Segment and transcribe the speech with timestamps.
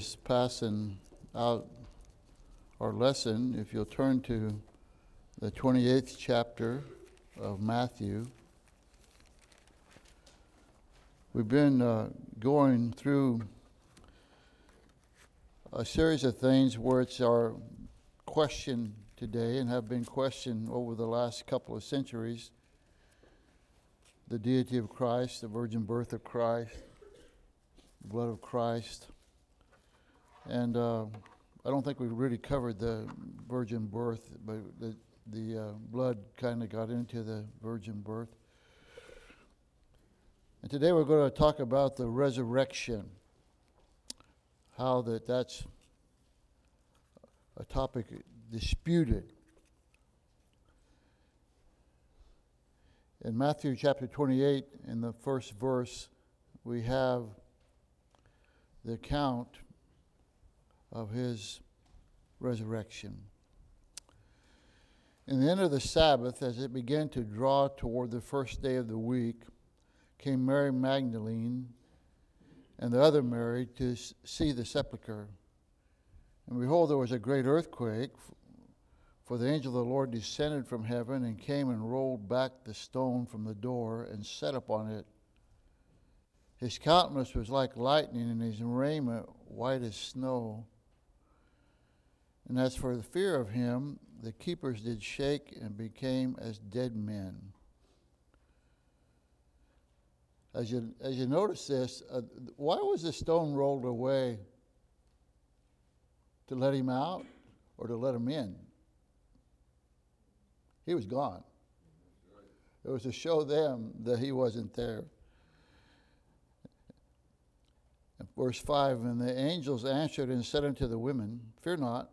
[0.00, 0.96] Passing
[1.34, 1.66] out
[2.80, 4.58] our lesson, if you'll turn to
[5.42, 6.82] the 28th chapter
[7.38, 8.26] of Matthew.
[11.34, 12.08] We've been uh,
[12.38, 13.42] going through
[15.70, 17.52] a series of things where it's our
[18.24, 22.50] question today and have been questioned over the last couple of centuries
[24.28, 26.72] the deity of Christ, the virgin birth of Christ,
[28.00, 29.08] the blood of Christ.
[30.50, 31.04] And uh,
[31.64, 33.08] I don't think we really covered the
[33.48, 34.96] virgin birth, but the,
[35.28, 38.34] the uh, blood kind of got into the virgin birth.
[40.62, 43.04] And today we're going to talk about the resurrection,
[44.76, 45.62] how that that's
[47.56, 48.06] a topic
[48.50, 49.32] disputed.
[53.24, 56.08] In Matthew chapter 28, in the first verse,
[56.64, 57.22] we have
[58.84, 59.46] the account
[60.92, 61.60] of his
[62.40, 63.16] resurrection.
[65.26, 68.76] In the end of the Sabbath, as it began to draw toward the first day
[68.76, 69.42] of the week,
[70.18, 71.68] came Mary Magdalene
[72.78, 75.28] and the other Mary to see the sepulchre.
[76.48, 78.10] And behold, there was a great earthquake,
[79.24, 82.74] for the angel of the Lord descended from heaven and came and rolled back the
[82.74, 85.06] stone from the door and sat upon it.
[86.56, 90.66] His countenance was like lightning, and his raiment white as snow.
[92.50, 96.96] And as for the fear of him, the keepers did shake and became as dead
[96.96, 97.36] men.
[100.52, 102.22] As you, as you notice this, uh,
[102.56, 104.40] why was the stone rolled away?
[106.48, 107.24] To let him out
[107.78, 108.56] or to let him in?
[110.86, 111.44] He was gone.
[112.84, 115.04] It was to show them that he wasn't there.
[118.36, 122.10] Verse 5 And the angels answered and said unto the women, Fear not,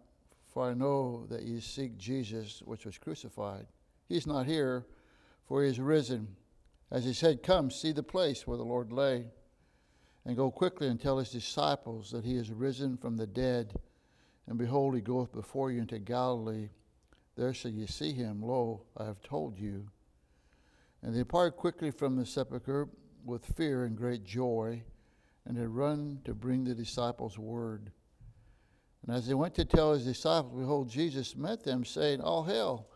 [0.57, 3.67] for I know that ye seek Jesus, which was crucified.
[4.09, 4.87] He is not here,
[5.47, 6.35] for he is risen.
[6.89, 9.25] As he said, Come, see the place where the Lord lay,
[10.25, 13.75] and go quickly and tell his disciples that he is risen from the dead.
[14.47, 16.69] And behold, he goeth before you into Galilee.
[17.35, 18.41] There shall ye see him.
[18.41, 19.87] Lo, I have told you.
[21.03, 22.89] And they departed quickly from the sepulchre
[23.23, 24.81] with fear and great joy,
[25.45, 27.91] and had run to bring the disciples word.
[29.05, 32.87] And as they went to tell his disciples, behold, Jesus met them, saying, All hail!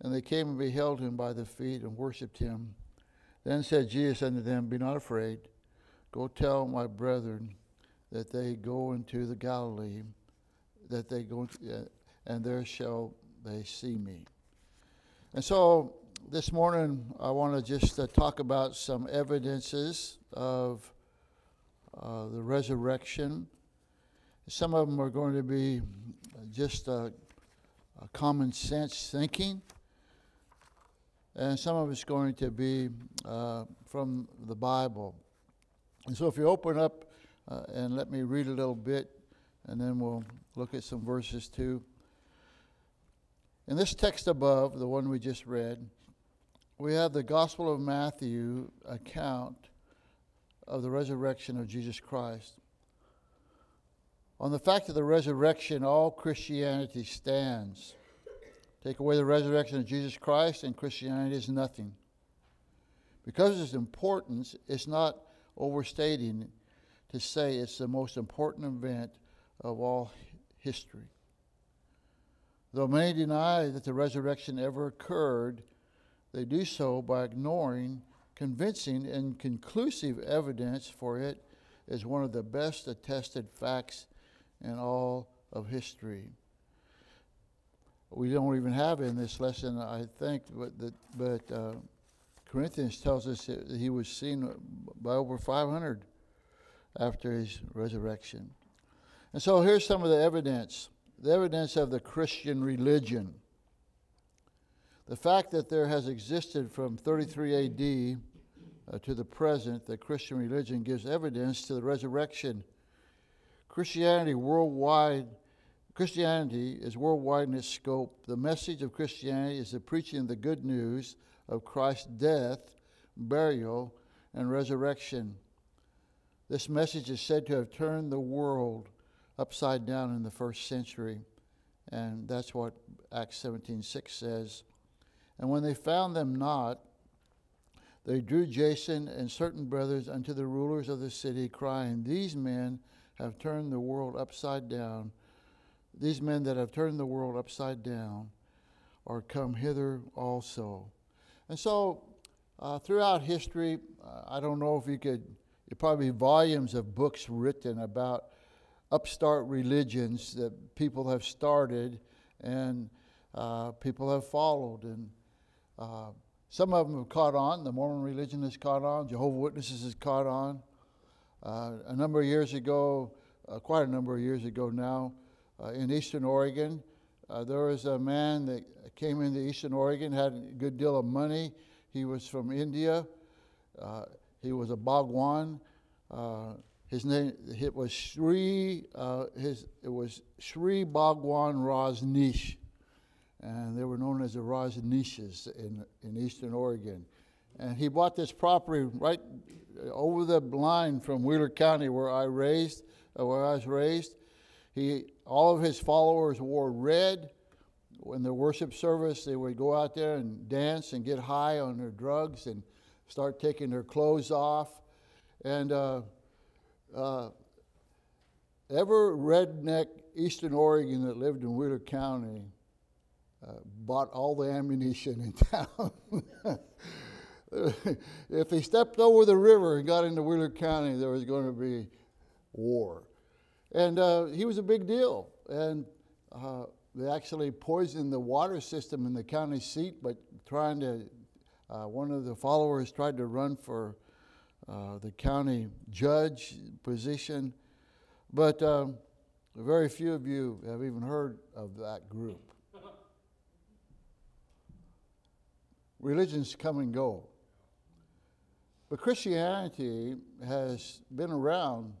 [0.00, 2.74] And they came and beheld him by the feet and worshipped him.
[3.44, 5.38] Then said Jesus unto them, Be not afraid.
[6.12, 7.54] Go tell my brethren
[8.12, 10.02] that they go into the Galilee,
[10.88, 11.74] that they go, uh,
[12.26, 13.14] and there shall
[13.44, 14.24] they see me.
[15.34, 15.94] And so
[16.28, 20.92] this morning, I want to just uh, talk about some evidences of
[21.96, 23.46] uh, the resurrection.
[24.50, 25.80] Some of them are going to be
[26.50, 27.10] just uh,
[28.12, 29.62] common sense thinking,
[31.36, 32.88] and some of it's going to be
[33.24, 35.14] uh, from the Bible.
[36.08, 37.04] And so, if you open up
[37.48, 39.20] uh, and let me read a little bit,
[39.68, 40.24] and then we'll
[40.56, 41.80] look at some verses too.
[43.68, 45.78] In this text above, the one we just read,
[46.76, 49.68] we have the Gospel of Matthew account
[50.66, 52.59] of the resurrection of Jesus Christ.
[54.40, 57.94] On the fact of the resurrection, all Christianity stands.
[58.82, 61.92] Take away the resurrection of Jesus Christ, and Christianity is nothing.
[63.22, 65.18] Because of its importance, it's not
[65.58, 66.48] overstating
[67.12, 69.10] to say it's the most important event
[69.60, 70.10] of all
[70.56, 71.10] history.
[72.72, 75.62] Though many deny that the resurrection ever occurred,
[76.32, 78.00] they do so by ignoring
[78.36, 81.42] convincing and conclusive evidence for it
[81.90, 84.06] as one of the best attested facts
[84.64, 86.28] in all of history.
[88.10, 91.72] We don't even have in this lesson, I think, but, that, but uh,
[92.50, 94.48] Corinthians tells us that he was seen
[95.00, 96.04] by over 500
[96.98, 98.50] after his resurrection.
[99.32, 100.88] And so here's some of the evidence
[101.22, 103.34] the evidence of the Christian religion.
[105.06, 108.20] The fact that there has existed from 33 AD
[108.90, 112.64] uh, to the present, the Christian religion gives evidence to the resurrection.
[113.70, 115.28] Christianity worldwide,
[115.94, 118.26] Christianity is worldwide in its scope.
[118.26, 121.14] The message of Christianity is the preaching of the good news
[121.48, 122.58] of Christ's death,
[123.16, 123.94] burial,
[124.34, 125.36] and resurrection.
[126.48, 128.88] This message is said to have turned the world
[129.38, 131.20] upside down in the first century.
[131.92, 132.74] And that's what
[133.12, 134.64] Acts 17:6 says.
[135.38, 136.80] And when they found them not,
[138.04, 142.80] they drew Jason and certain brothers unto the rulers of the city, crying, These men
[143.22, 145.12] have turned the world upside down,
[145.98, 148.30] these men that have turned the world upside down,
[149.06, 150.90] are come hither also.
[151.48, 152.02] And so,
[152.60, 155.22] uh, throughout history, uh, I don't know if you could,
[155.78, 158.24] probably volumes of books written about
[158.92, 162.00] upstart religions that people have started
[162.40, 162.90] and
[163.34, 164.82] uh, people have followed.
[164.82, 165.10] And
[165.78, 166.10] uh,
[166.48, 167.64] some of them have caught on.
[167.64, 169.08] The Mormon religion has caught on.
[169.08, 170.60] Jehovah Witnesses has caught on.
[171.42, 173.10] Uh, a number of years ago,
[173.48, 175.12] uh, quite a number of years ago now,
[175.62, 176.82] uh, in Eastern Oregon,
[177.30, 178.64] uh, there was a man that
[178.94, 181.52] came into Eastern Oregon, had a good deal of money.
[181.92, 183.06] He was from India.
[183.80, 184.04] Uh,
[184.42, 185.60] he was a Bhagwan.
[186.88, 188.84] His name it was Sri.
[189.38, 192.56] his it was Sri Bhagwan Rajneesh
[193.42, 197.04] and they were known as the Rajneeshes in, in eastern Oregon.
[197.58, 199.20] And he bought this property right
[199.92, 202.84] over the line from Wheeler County, where I raised,
[203.18, 204.14] uh, where I was raised.
[204.74, 207.30] He, all of his followers wore red.
[208.14, 211.76] In the worship service, they would go out there and dance and get high on
[211.76, 212.62] their drugs and
[213.08, 214.70] start taking their clothes off.
[215.44, 216.02] And uh,
[216.96, 217.28] uh,
[218.70, 222.44] ever redneck Eastern Oregon that lived in Wheeler County
[223.46, 226.58] uh, bought all the ammunition in town.
[228.30, 231.52] if he stepped over the river and got into Wheeler County, there was going to
[231.52, 231.86] be
[232.52, 233.02] war.
[233.72, 235.28] And uh, he was a big deal.
[235.48, 235.84] And
[236.32, 236.64] uh,
[236.94, 240.16] they actually poisoned the water system in the county seat, but
[240.46, 241.06] trying to,
[241.68, 243.96] uh, one of the followers tried to run for
[244.68, 247.52] uh, the county judge position.
[248.32, 248.94] But um,
[249.56, 252.52] very few of you have even heard of that group.
[256.00, 257.26] religions come and go.
[258.90, 261.92] But Christianity has been around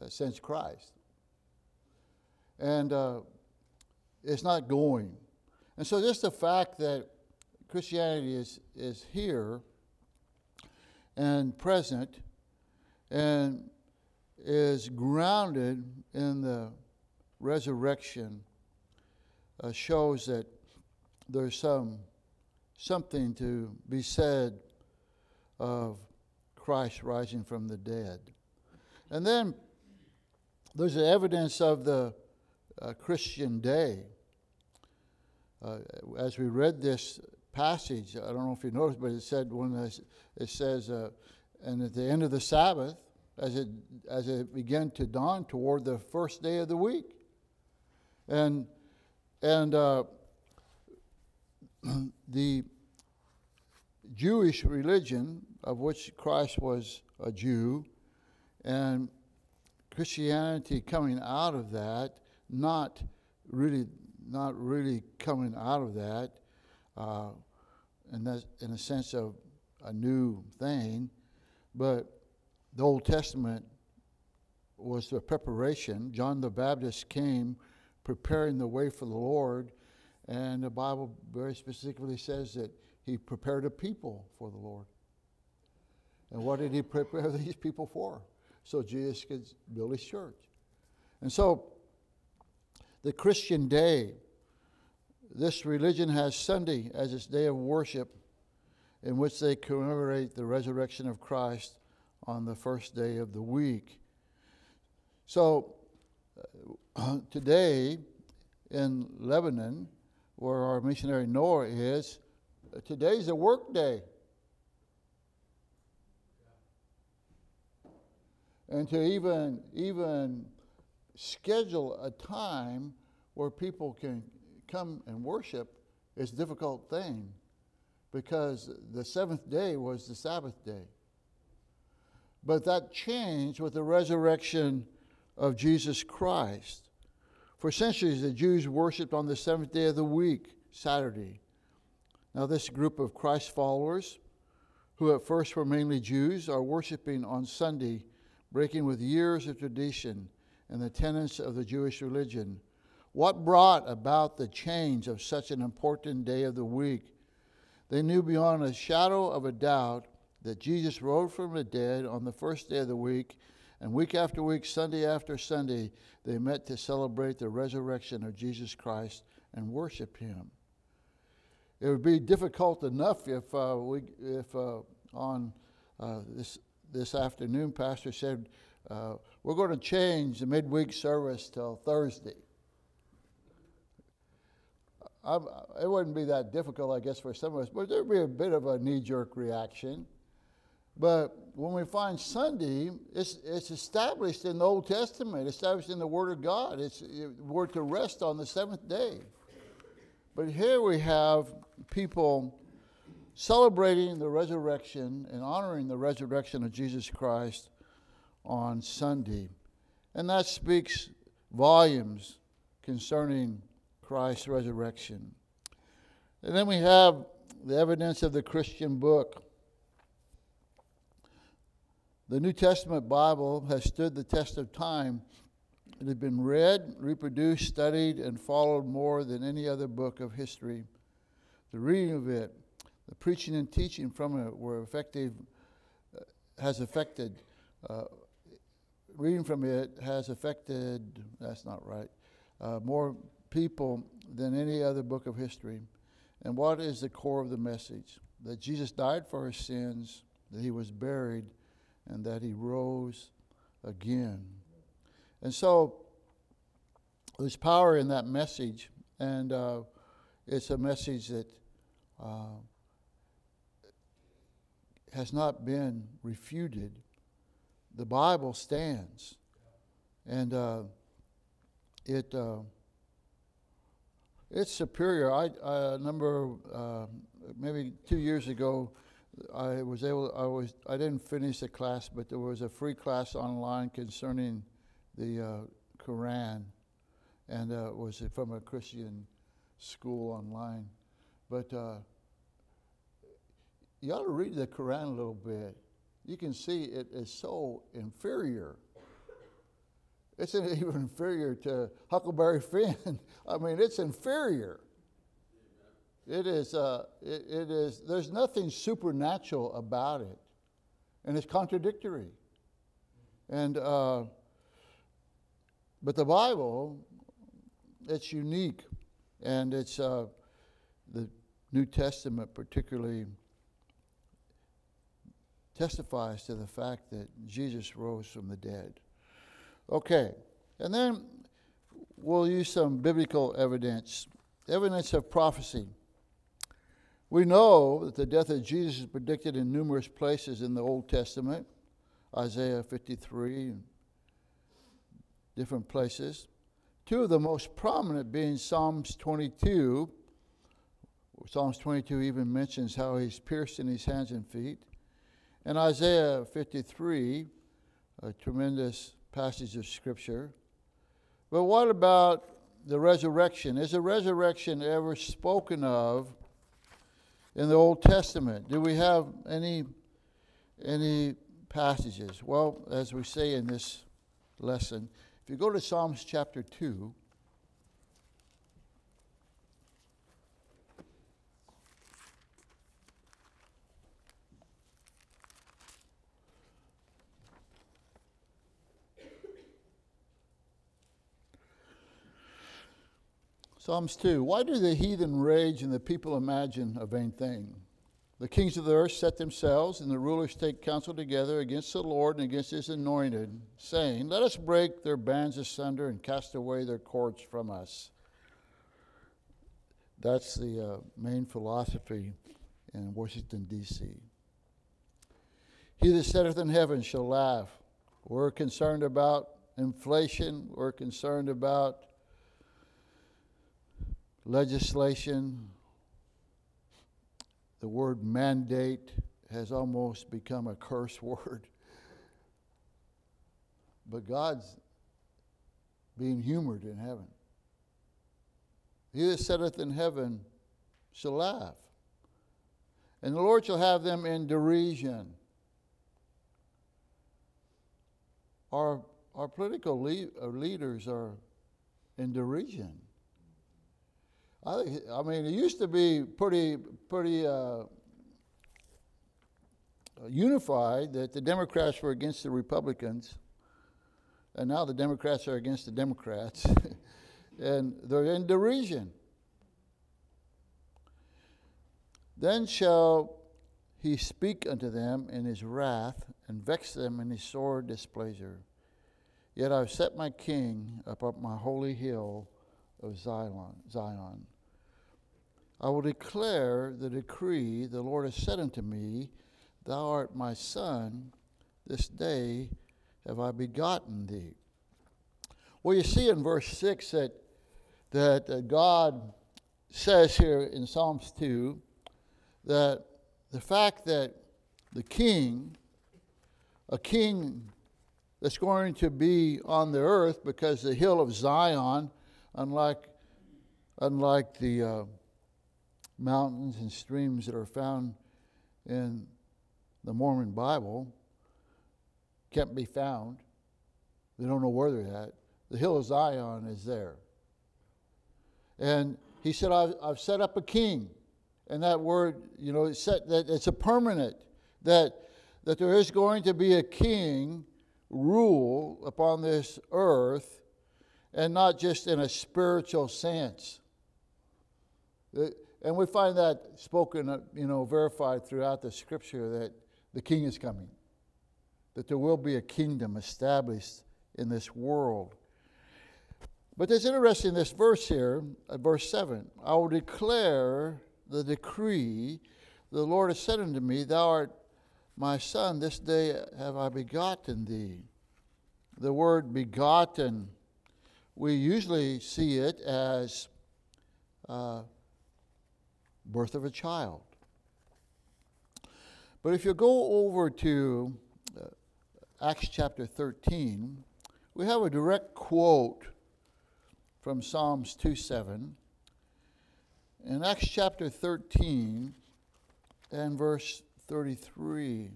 [0.00, 0.92] uh, since Christ.
[2.58, 3.20] And uh,
[4.24, 5.14] it's not going.
[5.76, 7.06] And so, just the fact that
[7.68, 9.60] Christianity is, is here
[11.18, 12.20] and present
[13.10, 13.68] and
[14.42, 15.84] is grounded
[16.14, 16.72] in the
[17.40, 18.40] resurrection
[19.62, 20.46] uh, shows that
[21.28, 21.98] there's some
[22.78, 24.52] something to be said
[25.58, 25.98] of
[26.54, 28.20] Christ rising from the dead.
[29.10, 29.54] And then
[30.74, 32.14] there's evidence of the
[32.80, 34.04] uh, Christian day.
[35.64, 35.78] Uh,
[36.18, 37.20] as we read this
[37.52, 39.74] passage, I don't know if you noticed, but it said when
[40.36, 41.10] it says, uh,
[41.64, 42.94] and at the end of the Sabbath,
[43.38, 43.68] as it
[44.10, 47.16] as it began to dawn toward the first day of the week,
[48.28, 48.66] and
[49.42, 50.04] and uh,
[52.28, 52.64] the
[54.16, 57.84] Jewish religion, of which Christ was a Jew,
[58.64, 59.08] and
[59.94, 62.14] Christianity coming out of that,
[62.50, 63.02] not
[63.50, 63.86] really,
[64.28, 66.32] not really coming out of that,
[66.96, 67.30] uh,
[68.12, 69.34] and that's in a sense of
[69.84, 71.10] a new thing,
[71.74, 72.20] but
[72.74, 73.64] the Old Testament
[74.78, 76.10] was the preparation.
[76.12, 77.56] John the Baptist came
[78.04, 79.72] preparing the way for the Lord
[80.28, 82.70] and the Bible very specifically says that
[83.06, 84.84] he prepared a people for the Lord.
[86.32, 88.20] And what did he prepare these people for?
[88.64, 90.36] So Jesus could build his church.
[91.20, 91.72] And so
[93.04, 94.14] the Christian day,
[95.32, 98.16] this religion has Sunday as its day of worship
[99.04, 101.76] in which they commemorate the resurrection of Christ
[102.26, 104.00] on the first day of the week.
[105.26, 105.76] So
[106.96, 107.98] uh, today
[108.72, 109.86] in Lebanon,
[110.34, 112.18] where our missionary Noah is,
[112.84, 114.02] today's a work day.
[118.68, 120.44] And to even even
[121.14, 122.92] schedule a time
[123.34, 124.22] where people can
[124.68, 125.72] come and worship
[126.16, 127.28] is a difficult thing
[128.12, 130.88] because the seventh day was the Sabbath day.
[132.44, 134.86] But that changed with the resurrection
[135.36, 136.88] of Jesus Christ.
[137.58, 141.40] For centuries, the Jews worshiped on the seventh day of the week, Saturday.
[142.36, 144.18] Now, this group of Christ followers,
[144.96, 148.04] who at first were mainly Jews, are worshiping on Sunday,
[148.52, 150.28] breaking with years of tradition
[150.68, 152.60] and the tenets of the Jewish religion.
[153.12, 157.14] What brought about the change of such an important day of the week?
[157.88, 160.06] They knew beyond a shadow of a doubt
[160.42, 163.38] that Jesus rose from the dead on the first day of the week
[163.80, 165.90] and week after week, Sunday after Sunday,
[166.22, 169.22] they met to celebrate the resurrection of Jesus Christ
[169.54, 170.50] and worship Him.
[171.80, 174.78] It would be difficult enough if uh, we, if uh,
[175.12, 175.52] on
[176.00, 176.58] uh, this
[176.92, 178.48] this afternoon, Pastor said,
[178.90, 182.34] uh, we're going to change the midweek service till Thursday.
[185.24, 185.46] I'm,
[185.82, 188.28] it wouldn't be that difficult, I guess, for some of us, but there'd be a
[188.28, 190.06] bit of a knee jerk reaction.
[190.96, 196.06] But when we find Sunday, it's, it's established in the Old Testament, established in the
[196.06, 196.80] Word of God.
[196.80, 197.02] It's
[197.40, 199.18] we're to rest on the seventh day.
[200.36, 201.46] But here we have
[201.90, 202.60] people
[203.34, 207.70] celebrating the resurrection and honoring the resurrection of Jesus Christ
[208.44, 209.48] on Sunday.
[210.14, 211.08] And that speaks
[211.54, 212.36] volumes
[212.82, 213.62] concerning
[214.02, 215.34] Christ's resurrection.
[216.42, 217.24] And then we have
[217.64, 219.42] the evidence of the Christian book.
[222.28, 225.22] The New Testament Bible has stood the test of time.
[226.00, 230.84] It had been read, reproduced, studied, and followed more than any other book of history.
[231.72, 232.52] The reading of it,
[233.08, 235.32] the preaching and teaching from it were effective,
[236.14, 236.20] uh,
[236.60, 237.42] has affected,
[237.88, 238.04] uh,
[239.16, 242.10] reading from it has affected, that's not right,
[242.60, 243.16] uh, more
[243.48, 245.80] people than any other book of history.
[246.42, 248.20] And what is the core of the message?
[248.44, 251.46] That Jesus died for our sins, that he was buried,
[252.06, 253.30] and that he rose
[253.82, 254.44] again.
[255.46, 255.98] And so
[257.38, 259.82] there's power in that message, and uh,
[260.44, 261.46] it's a message that
[262.20, 262.56] uh,
[265.12, 266.90] has not been refuted.
[267.94, 269.36] The Bible stands,
[270.28, 270.82] and uh,
[272.06, 272.62] it uh,
[274.50, 275.30] it's superior.
[275.30, 277.06] I, I remember uh,
[277.56, 278.90] maybe two years ago,
[279.54, 280.34] I was able.
[280.36, 280.74] I was.
[280.88, 284.64] I didn't finish the class, but there was a free class online concerning
[285.16, 285.58] the uh,
[285.98, 286.64] Quran,
[287.48, 289.26] and uh, it was from a Christian
[289.78, 290.86] school online.
[291.48, 291.96] But uh,
[294.00, 295.76] you ought to read the Quran a little bit.
[296.24, 298.76] You can see it is so inferior
[300.38, 303.18] it's even inferior to Huckleberry Finn.
[303.46, 304.80] I mean, it's inferior.
[306.26, 310.38] It is, uh, it, it is, there's nothing supernatural about it.
[311.24, 312.30] And it's contradictory.
[313.48, 314.24] And, uh,
[316.06, 317.00] but the Bible,
[318.06, 318.84] it's unique.
[319.42, 320.26] And it's, uh,
[321.12, 321.28] the
[321.72, 323.26] New Testament particularly
[325.76, 329.00] testifies to the fact that Jesus rose from the dead.
[329.90, 330.30] Okay,
[330.78, 331.24] and then
[332.16, 334.28] we'll use some biblical evidence,
[334.68, 335.88] evidence of prophecy.
[337.30, 341.08] We know that the death of Jesus is predicted in numerous places in the Old
[341.08, 341.66] Testament,
[342.36, 343.74] Isaiah 53,
[345.56, 346.46] different places.
[347.06, 350.10] Two of the most prominent being Psalms 22.
[351.48, 354.78] Psalms 22 even mentions how he's pierced in his hands and feet.
[355.64, 357.46] And Isaiah 53,
[358.22, 360.50] a tremendous passage of Scripture.
[361.50, 362.48] But what about
[362.86, 363.78] the resurrection?
[363.78, 366.32] Is the resurrection ever spoken of
[367.54, 368.68] in the Old Testament?
[368.68, 369.84] Do we have any,
[370.84, 371.34] any
[371.68, 372.42] passages?
[372.42, 374.04] Well, as we say in this
[374.58, 375.08] lesson,
[375.46, 377.14] if you go to Psalms chapter 2,
[393.78, 397.72] Psalms 2 Why do the heathen rage and the people imagine a vain thing?
[398.38, 402.02] The kings of the earth set themselves, and the rulers take counsel together against the
[402.02, 406.84] Lord and against his anointed, saying, Let us break their bands asunder and cast away
[406.84, 408.10] their cords from us.
[410.20, 412.34] That's the uh, main philosophy
[412.92, 414.04] in Washington, D.C.
[415.98, 417.70] He that sitteth in heaven shall laugh.
[418.24, 422.00] We're concerned about inflation, we're concerned about
[424.44, 425.70] legislation,
[427.80, 429.12] the word mandate
[429.50, 431.66] has almost become a curse word.
[434.08, 434.76] But God's
[436.18, 437.26] being humored in heaven.
[439.12, 440.40] He that sitteth in heaven
[441.12, 441.76] shall laugh,
[443.22, 445.32] and the Lord shall have them in derision.
[448.72, 449.00] Our,
[449.34, 451.32] our political le- uh, leaders are
[452.18, 453.05] in derision.
[454.66, 454.82] I,
[455.12, 456.76] I mean, it used to be pretty,
[457.08, 457.84] pretty uh,
[460.28, 463.36] unified that the Democrats were against the Republicans,
[464.56, 466.66] and now the Democrats are against the Democrats,
[467.60, 469.12] and they're in derision.
[472.36, 473.36] Then shall
[474.02, 478.58] he speak unto them in his wrath, and vex them in his sore displeasure.
[479.54, 482.48] Yet I've set my king upon my holy hill
[483.00, 483.74] of Zion.
[483.90, 484.46] Zion.
[485.80, 489.28] I will declare the decree the Lord has said unto me,
[489.84, 491.32] Thou art my son,
[491.86, 492.70] this day
[493.26, 494.54] have I begotten thee.
[495.82, 497.32] Well, you see in verse 6 that,
[498.10, 499.32] that uh, God
[499.90, 501.80] says here in Psalms 2
[502.64, 503.04] that
[503.52, 504.34] the fact that
[504.92, 505.76] the king,
[506.88, 507.70] a king
[508.40, 512.10] that's going to be on the earth because the hill of Zion,
[512.54, 513.08] unlike,
[514.00, 515.04] unlike the uh,
[516.18, 518.14] mountains and streams that are found
[518.86, 519.26] in
[520.04, 521.12] the Mormon Bible,
[522.50, 523.38] can't be found.
[524.38, 525.32] They don't know where they're at.
[525.70, 527.16] The hill of Zion is there.
[528.78, 531.08] And he said, I've, I've set up a king.
[531.68, 534.36] And that word, you know, it's, set, that it's a permanent,
[534.82, 535.12] that,
[535.64, 537.64] that there is going to be a king
[538.10, 540.60] rule upon this earth,
[541.34, 543.80] and not just in a spiritual sense.
[545.86, 549.72] And we find that spoken, you know, verified throughout the scripture that
[550.14, 550.88] the king is coming,
[551.94, 554.02] that there will be a kingdom established
[554.34, 555.36] in this world.
[556.76, 562.40] But it's interesting, this verse here, uh, verse 7 I will declare the decree
[562.90, 564.52] the Lord has said unto me, Thou art
[565.16, 568.00] my son, this day have I begotten thee.
[568.98, 570.48] The word begotten,
[571.36, 573.46] we usually see it as
[574.48, 574.82] uh,
[576.26, 577.22] birth of a child.
[579.42, 581.16] But if you go over to
[581.60, 584.02] uh, Acts chapter 13,
[584.54, 586.06] we have a direct quote
[587.20, 588.74] from Psalms 2 7.
[590.24, 592.14] In Acts chapter 13
[593.12, 595.10] and verse 33.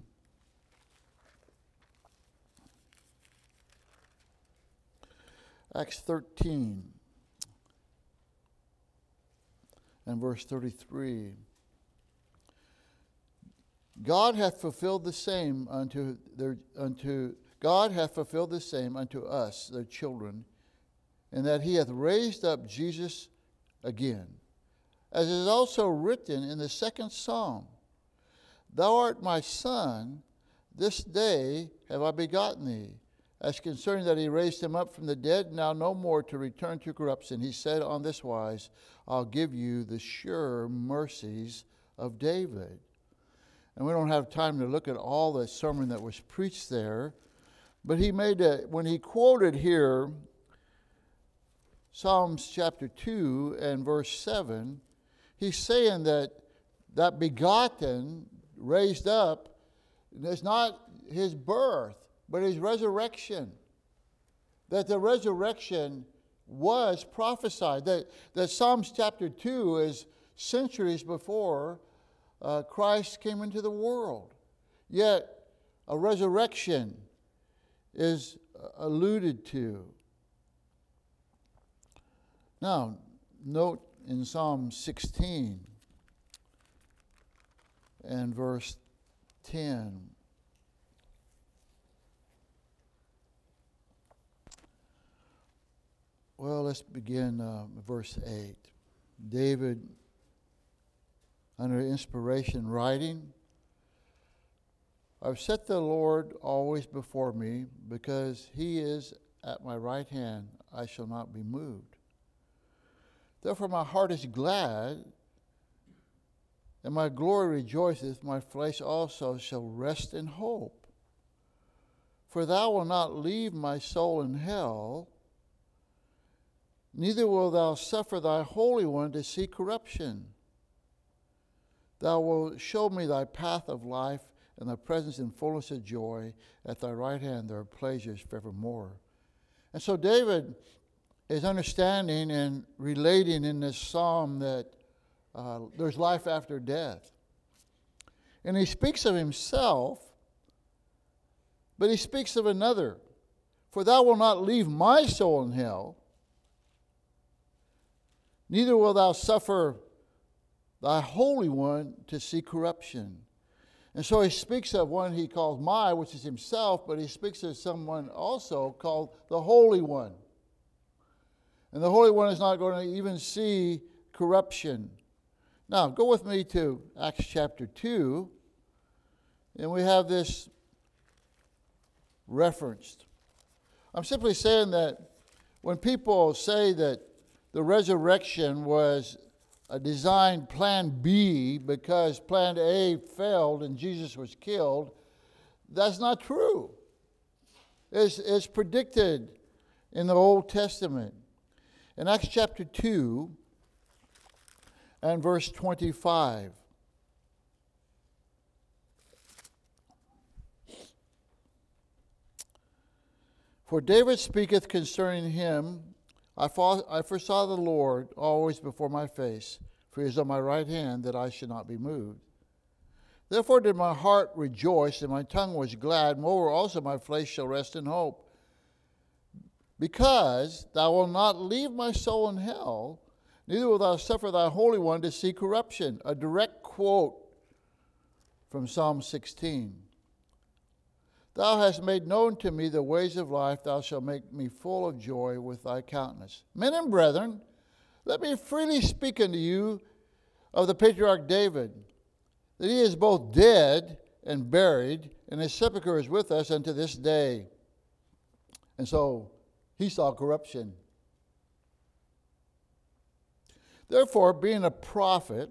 [5.75, 6.90] Acts 13
[10.11, 11.31] and verse 33.
[14.03, 19.69] God hath fulfilled the same unto their unto God hath fulfilled the same unto us,
[19.69, 20.45] their children,
[21.31, 23.29] in that he hath raised up Jesus
[23.85, 24.27] again.
[25.13, 27.67] As is also written in the second psalm
[28.73, 30.23] Thou art my son,
[30.75, 32.95] this day have I begotten thee.
[33.41, 36.79] As concerning that he raised him up from the dead, now no more to return
[36.81, 38.69] to corruption, he said on this wise,
[39.09, 41.65] I'll give you the sure mercies
[41.97, 42.79] of David.
[43.77, 47.15] And we don't have time to look at all the sermon that was preached there,
[47.83, 50.11] but he made a, when he quoted here
[51.93, 54.81] Psalms chapter 2 and verse 7,
[55.37, 56.31] he's saying that
[56.95, 58.27] that begotten,
[58.57, 59.49] raised up,
[60.23, 60.79] is not
[61.11, 62.00] his birth,
[62.31, 63.51] but his resurrection.
[64.69, 66.05] That the resurrection
[66.47, 67.85] was prophesied.
[67.87, 71.81] That, that Psalms chapter 2 is centuries before
[72.41, 74.35] uh, Christ came into the world.
[74.89, 75.29] Yet
[75.89, 76.97] a resurrection
[77.95, 79.85] is uh, alluded to.
[82.63, 82.97] Now,
[83.45, 85.61] note in Psalm 16
[88.05, 88.77] and verse
[89.45, 90.01] 10.
[96.43, 98.57] Well, let's begin uh, verse 8.
[99.29, 99.87] David,
[101.59, 103.35] under inspiration, writing,
[105.21, 109.13] I've set the Lord always before me, because he is
[109.45, 111.97] at my right hand, I shall not be moved.
[113.43, 115.05] Therefore, my heart is glad,
[116.83, 118.25] and my glory rejoiceth.
[118.25, 120.87] My flesh also shall rest in hope.
[122.31, 125.10] For thou wilt not leave my soul in hell,
[126.95, 130.27] neither wilt thou suffer thy Holy One to see corruption.
[132.01, 134.23] Thou wilt show me thy path of life,
[134.59, 136.35] and thy presence in fullness of joy.
[136.67, 139.01] At thy right hand there are pleasures forevermore.
[139.73, 140.55] And so David
[141.29, 144.67] is understanding and relating in this psalm that
[145.35, 147.13] uh, there's life after death.
[148.45, 150.01] And he speaks of himself,
[151.79, 152.99] but he speaks of another.
[153.71, 155.97] For thou wilt not leave my soul in hell,
[158.51, 159.77] neither wilt thou suffer
[160.83, 163.19] thy Holy One to see corruption.
[163.95, 167.43] And so he speaks of one he calls my, which is himself, but he speaks
[167.43, 170.13] of someone also called the Holy One.
[171.73, 173.81] And the Holy One is not going to even see
[174.13, 174.91] corruption.
[175.69, 178.29] Now, go with me to Acts chapter 2,
[179.59, 180.49] and we have this
[182.27, 183.07] referenced.
[183.95, 184.99] I'm simply saying that
[185.61, 187.01] when people say that
[187.53, 189.17] the resurrection was
[189.69, 194.93] a designed plan B because plan A failed and Jesus was killed,
[195.69, 196.71] that's not true.
[197.93, 199.29] It's, it's predicted
[199.93, 201.15] in the Old Testament.
[201.97, 203.31] In Acts chapter 2
[205.03, 206.53] and verse 25.
[213.67, 215.90] For David speaketh concerning him,
[216.41, 219.59] I, foresaw the Lord always before my face,
[219.91, 222.21] for he is on my right hand, that I should not be moved.
[223.29, 226.19] Therefore did my heart rejoice, and my tongue was glad.
[226.19, 228.27] Moreover, also my flesh shall rest in hope.
[229.79, 233.03] Because thou wilt not leave my soul in hell,
[233.47, 236.01] neither wilt thou suffer thy Holy One to see corruption.
[236.05, 237.17] A direct quote
[238.51, 239.90] from Psalm 16.
[241.35, 243.63] Thou hast made known to me the ways of life.
[243.63, 246.43] Thou shalt make me full of joy with thy countenance.
[246.55, 247.41] Men and brethren,
[248.05, 249.81] let me freely speak unto you
[250.53, 251.73] of the patriarch David,
[252.59, 256.95] that he is both dead and buried, and his sepulchre is with us unto this
[256.95, 257.47] day.
[258.77, 259.31] And so
[259.79, 260.73] he saw corruption.
[263.89, 265.51] Therefore, being a prophet,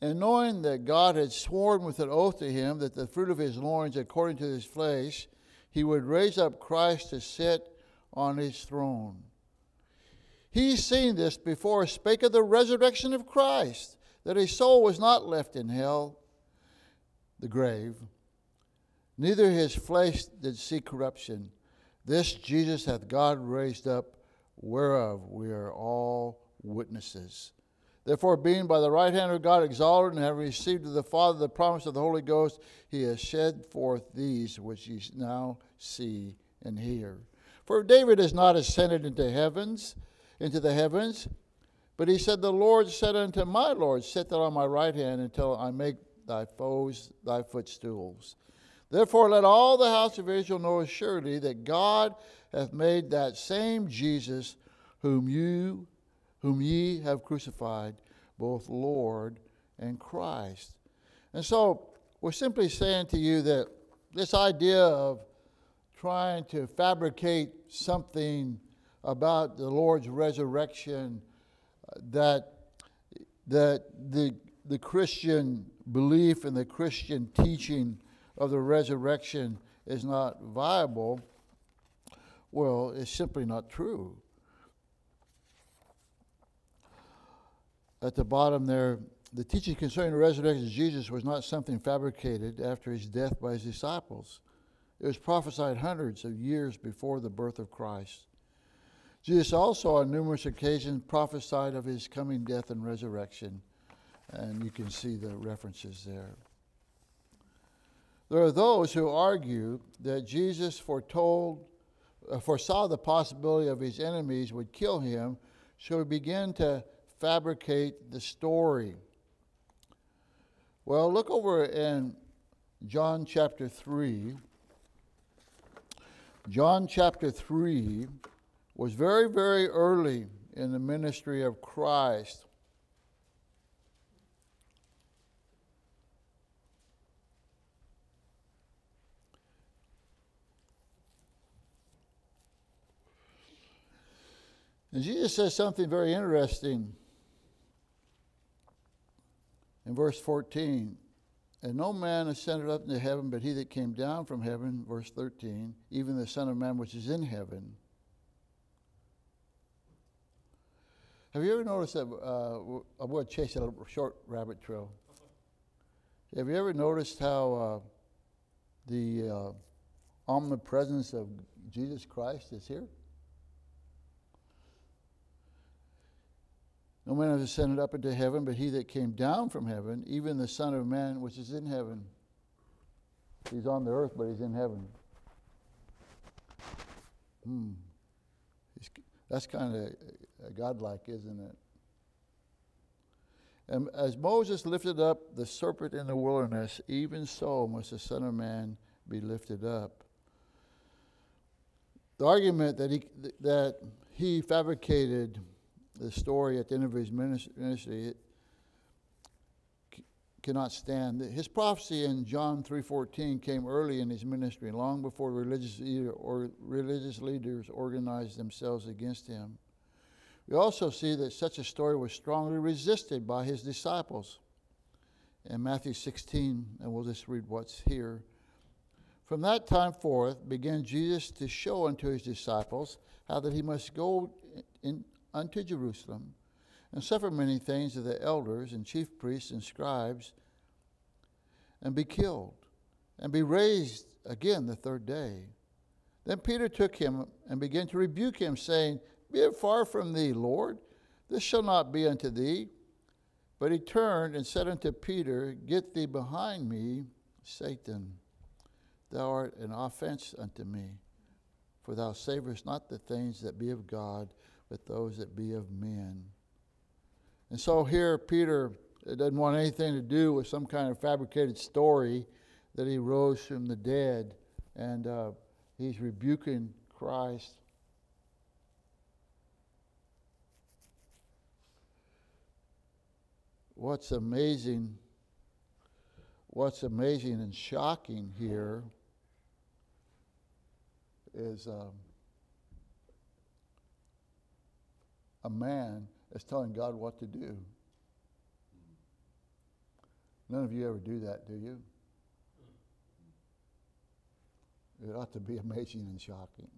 [0.00, 3.38] and knowing that God had sworn with an oath to him that the fruit of
[3.38, 5.28] his loins, according to his flesh,
[5.70, 7.62] he would raise up Christ to sit
[8.12, 9.22] on his throne.
[10.50, 15.26] He, seeing this before, spake of the resurrection of Christ, that his soul was not
[15.26, 16.18] left in hell,
[17.40, 17.96] the grave,
[19.18, 21.50] neither his flesh did see corruption.
[22.04, 24.16] This Jesus hath God raised up,
[24.56, 27.52] whereof we are all witnesses.
[28.04, 31.38] Therefore, being by the right hand of God exalted and having received of the Father
[31.38, 36.36] the promise of the Holy Ghost, he has shed forth these which ye now see
[36.62, 37.18] and hear.
[37.64, 39.96] For David is not ascended into heavens,
[40.38, 41.28] into the heavens,
[41.96, 45.22] but he said, The Lord said unto my Lord, Sit thou on my right hand
[45.22, 48.36] until I make thy foes thy footstools.
[48.90, 52.14] Therefore, let all the house of Israel know assuredly that God
[52.52, 54.56] hath made that same Jesus
[55.00, 55.86] whom you
[56.44, 57.94] whom ye have crucified,
[58.38, 59.40] both Lord
[59.78, 60.74] and Christ.
[61.32, 61.88] And so
[62.20, 63.68] we're simply saying to you that
[64.12, 65.20] this idea of
[65.98, 68.60] trying to fabricate something
[69.04, 71.22] about the Lord's resurrection
[72.10, 72.52] that
[73.46, 74.34] that the
[74.66, 77.96] the Christian belief and the Christian teaching
[78.36, 81.20] of the resurrection is not viable,
[82.52, 84.18] well, it's simply not true.
[88.04, 88.98] At the bottom there,
[89.32, 93.52] the teaching concerning the resurrection of Jesus was not something fabricated after his death by
[93.52, 94.40] his disciples.
[95.00, 98.26] It was prophesied hundreds of years before the birth of Christ.
[99.22, 103.62] Jesus also, on numerous occasions, prophesied of his coming death and resurrection,
[104.34, 106.36] and you can see the references there.
[108.30, 111.64] There are those who argue that Jesus foretold,
[112.30, 115.38] uh, foresaw the possibility of his enemies would kill him,
[115.78, 116.84] so he began to
[117.24, 118.94] fabricate the story.
[120.84, 122.14] Well, look over in
[122.86, 124.36] John chapter 3.
[126.50, 128.08] John chapter 3
[128.74, 132.44] was very, very early in the ministry of Christ.
[144.92, 146.92] And Jesus says something very interesting
[149.86, 150.96] in verse 14,
[151.62, 155.10] and no man ascended up into heaven but he that came down from heaven, verse
[155.10, 157.74] 13, even the Son of Man which is in heaven.
[161.32, 162.06] Have you ever noticed that?
[162.06, 164.92] Uh, I'm going chase a short rabbit trail.
[166.36, 167.88] Have you ever noticed how uh,
[168.88, 171.28] the uh, omnipresence of
[171.70, 172.84] Jesus Christ is here?
[177.06, 180.38] No man has ascended up into heaven, but he that came down from heaven, even
[180.38, 182.04] the Son of Man which is in heaven.
[183.50, 184.86] He's on the earth, but he's in heaven.
[187.44, 187.72] Hmm.
[189.28, 191.56] That's kind of godlike, isn't it?
[193.68, 198.22] And as Moses lifted up the serpent in the wilderness, even so must the Son
[198.22, 198.76] of Man
[199.08, 200.04] be lifted up.
[202.18, 203.02] The argument that he,
[203.40, 203.76] that
[204.12, 205.40] he fabricated
[205.98, 208.14] the story at the end of his ministry
[210.42, 211.20] cannot stand.
[211.22, 215.80] His prophecy in John 3:14 came early in his ministry, long before religious
[216.16, 219.58] or religious leaders organized themselves against him.
[220.46, 224.38] We also see that such a story was strongly resisted by his disciples.
[225.46, 228.24] In Matthew 16, and we'll just read what's here.
[229.26, 233.94] From that time forth began Jesus to show unto his disciples how that he must
[233.94, 234.30] go
[234.82, 236.32] in, unto Jerusalem
[236.92, 240.32] and suffer many things of the elders and chief priests and scribes,
[241.82, 242.54] and be killed,
[243.18, 245.48] and be raised again the third day.
[246.24, 249.00] Then Peter took him and began to rebuke him, saying,
[249.32, 250.78] Be it far from thee, Lord,
[251.28, 252.68] this shall not be unto thee.
[253.58, 257.06] But he turned and said unto Peter, Get thee behind me,
[257.42, 258.14] Satan.
[259.10, 260.98] Thou art an offense unto me,
[261.82, 264.28] for thou savorest not the things that be of God,
[264.74, 266.20] but those that be of men.
[267.50, 268.72] And so here, Peter
[269.06, 272.26] doesn't want anything to do with some kind of fabricated story
[272.74, 274.34] that he rose from the dead,
[274.74, 275.30] and uh,
[275.78, 277.54] he's rebuking Christ.
[283.76, 284.98] What's amazing,
[286.48, 288.82] what's amazing and shocking here
[291.32, 291.92] is um,
[295.44, 297.56] a man as telling God what to do.
[300.48, 301.78] None of you ever do that, do you?
[305.06, 306.70] It ought to be amazing and shocking.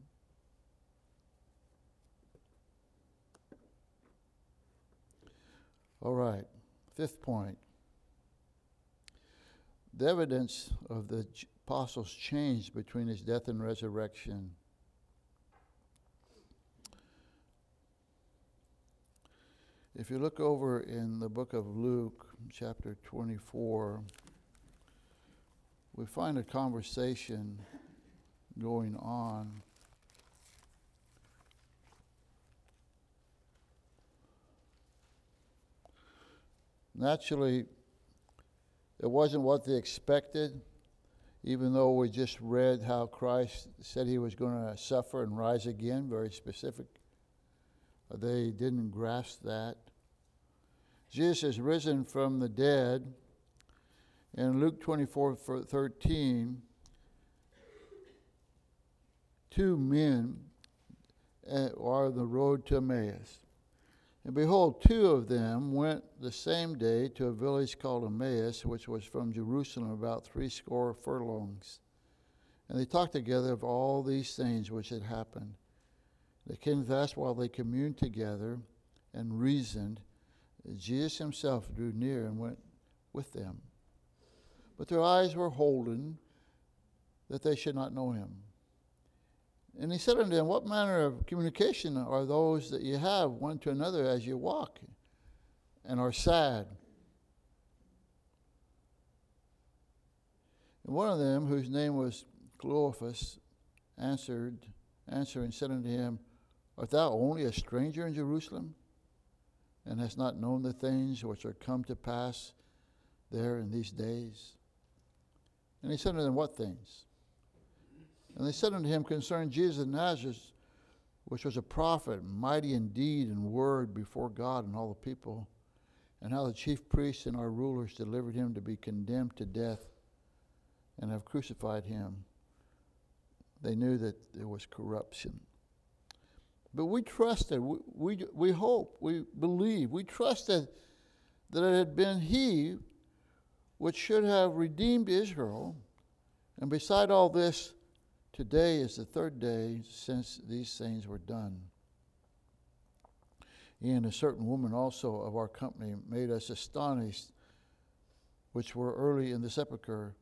[6.00, 6.44] All right,
[6.96, 7.59] fifth point.
[9.94, 11.26] The evidence of the
[11.66, 14.52] apostles' change between his death and resurrection
[19.98, 24.02] If you look over in the book of Luke, chapter 24,
[25.94, 27.59] we find a conversation
[28.61, 29.62] going on.
[36.94, 37.64] Naturally,
[39.00, 40.61] it wasn't what they expected,
[41.42, 45.66] even though we just read how Christ said he was going to suffer and rise
[45.66, 46.85] again, very specific.
[48.12, 49.76] They didn't grasp that.
[51.10, 53.12] Jesus is risen from the dead.
[54.34, 56.62] In Luke 24 13,
[59.50, 60.36] two men
[61.50, 63.38] uh, are the road to Emmaus.
[64.24, 68.88] And behold, two of them went the same day to a village called Emmaus, which
[68.88, 71.78] was from Jerusalem about threescore furlongs.
[72.68, 75.54] And they talked together of all these things which had happened.
[76.46, 78.59] They came thus while they communed together
[79.12, 80.00] and reasoned.
[80.76, 82.59] Jesus himself drew near and went
[83.12, 83.61] with them.
[84.78, 86.18] But their eyes were holden
[87.28, 88.28] that they should not know him.
[89.78, 93.59] And he said unto them, What manner of communication are those that you have one
[93.61, 94.78] to another as you walk
[95.85, 96.66] and are sad?
[100.87, 102.24] And one of them, whose name was
[102.59, 103.38] Cleophas,
[103.98, 104.59] answered,
[105.09, 106.20] answering, said unto him,
[106.78, 108.74] Art thou only a stranger in Jerusalem?
[109.86, 112.52] and hast not known the things which are come to pass
[113.30, 114.52] there in these days?
[115.82, 117.04] And he said unto them, What things?
[118.36, 120.52] And they said unto him concerning Jesus of Nazareth,
[121.24, 125.48] which was a prophet, mighty in deed and word before God and all the people,
[126.20, 129.86] and how the chief priests and our rulers delivered him to be condemned to death
[130.98, 132.24] and have crucified him.
[133.62, 135.40] They knew that there was corruption.
[136.76, 140.68] But we trusted, we, we, we hope, we believe, we trusted
[141.50, 142.76] that it had been He
[143.78, 145.74] which should have redeemed Israel.
[146.60, 147.72] And beside all this,
[148.34, 151.62] today is the third day since these things were done.
[153.82, 157.32] And a certain woman also of our company made us astonished,
[158.52, 160.14] which were early in the sepulchre.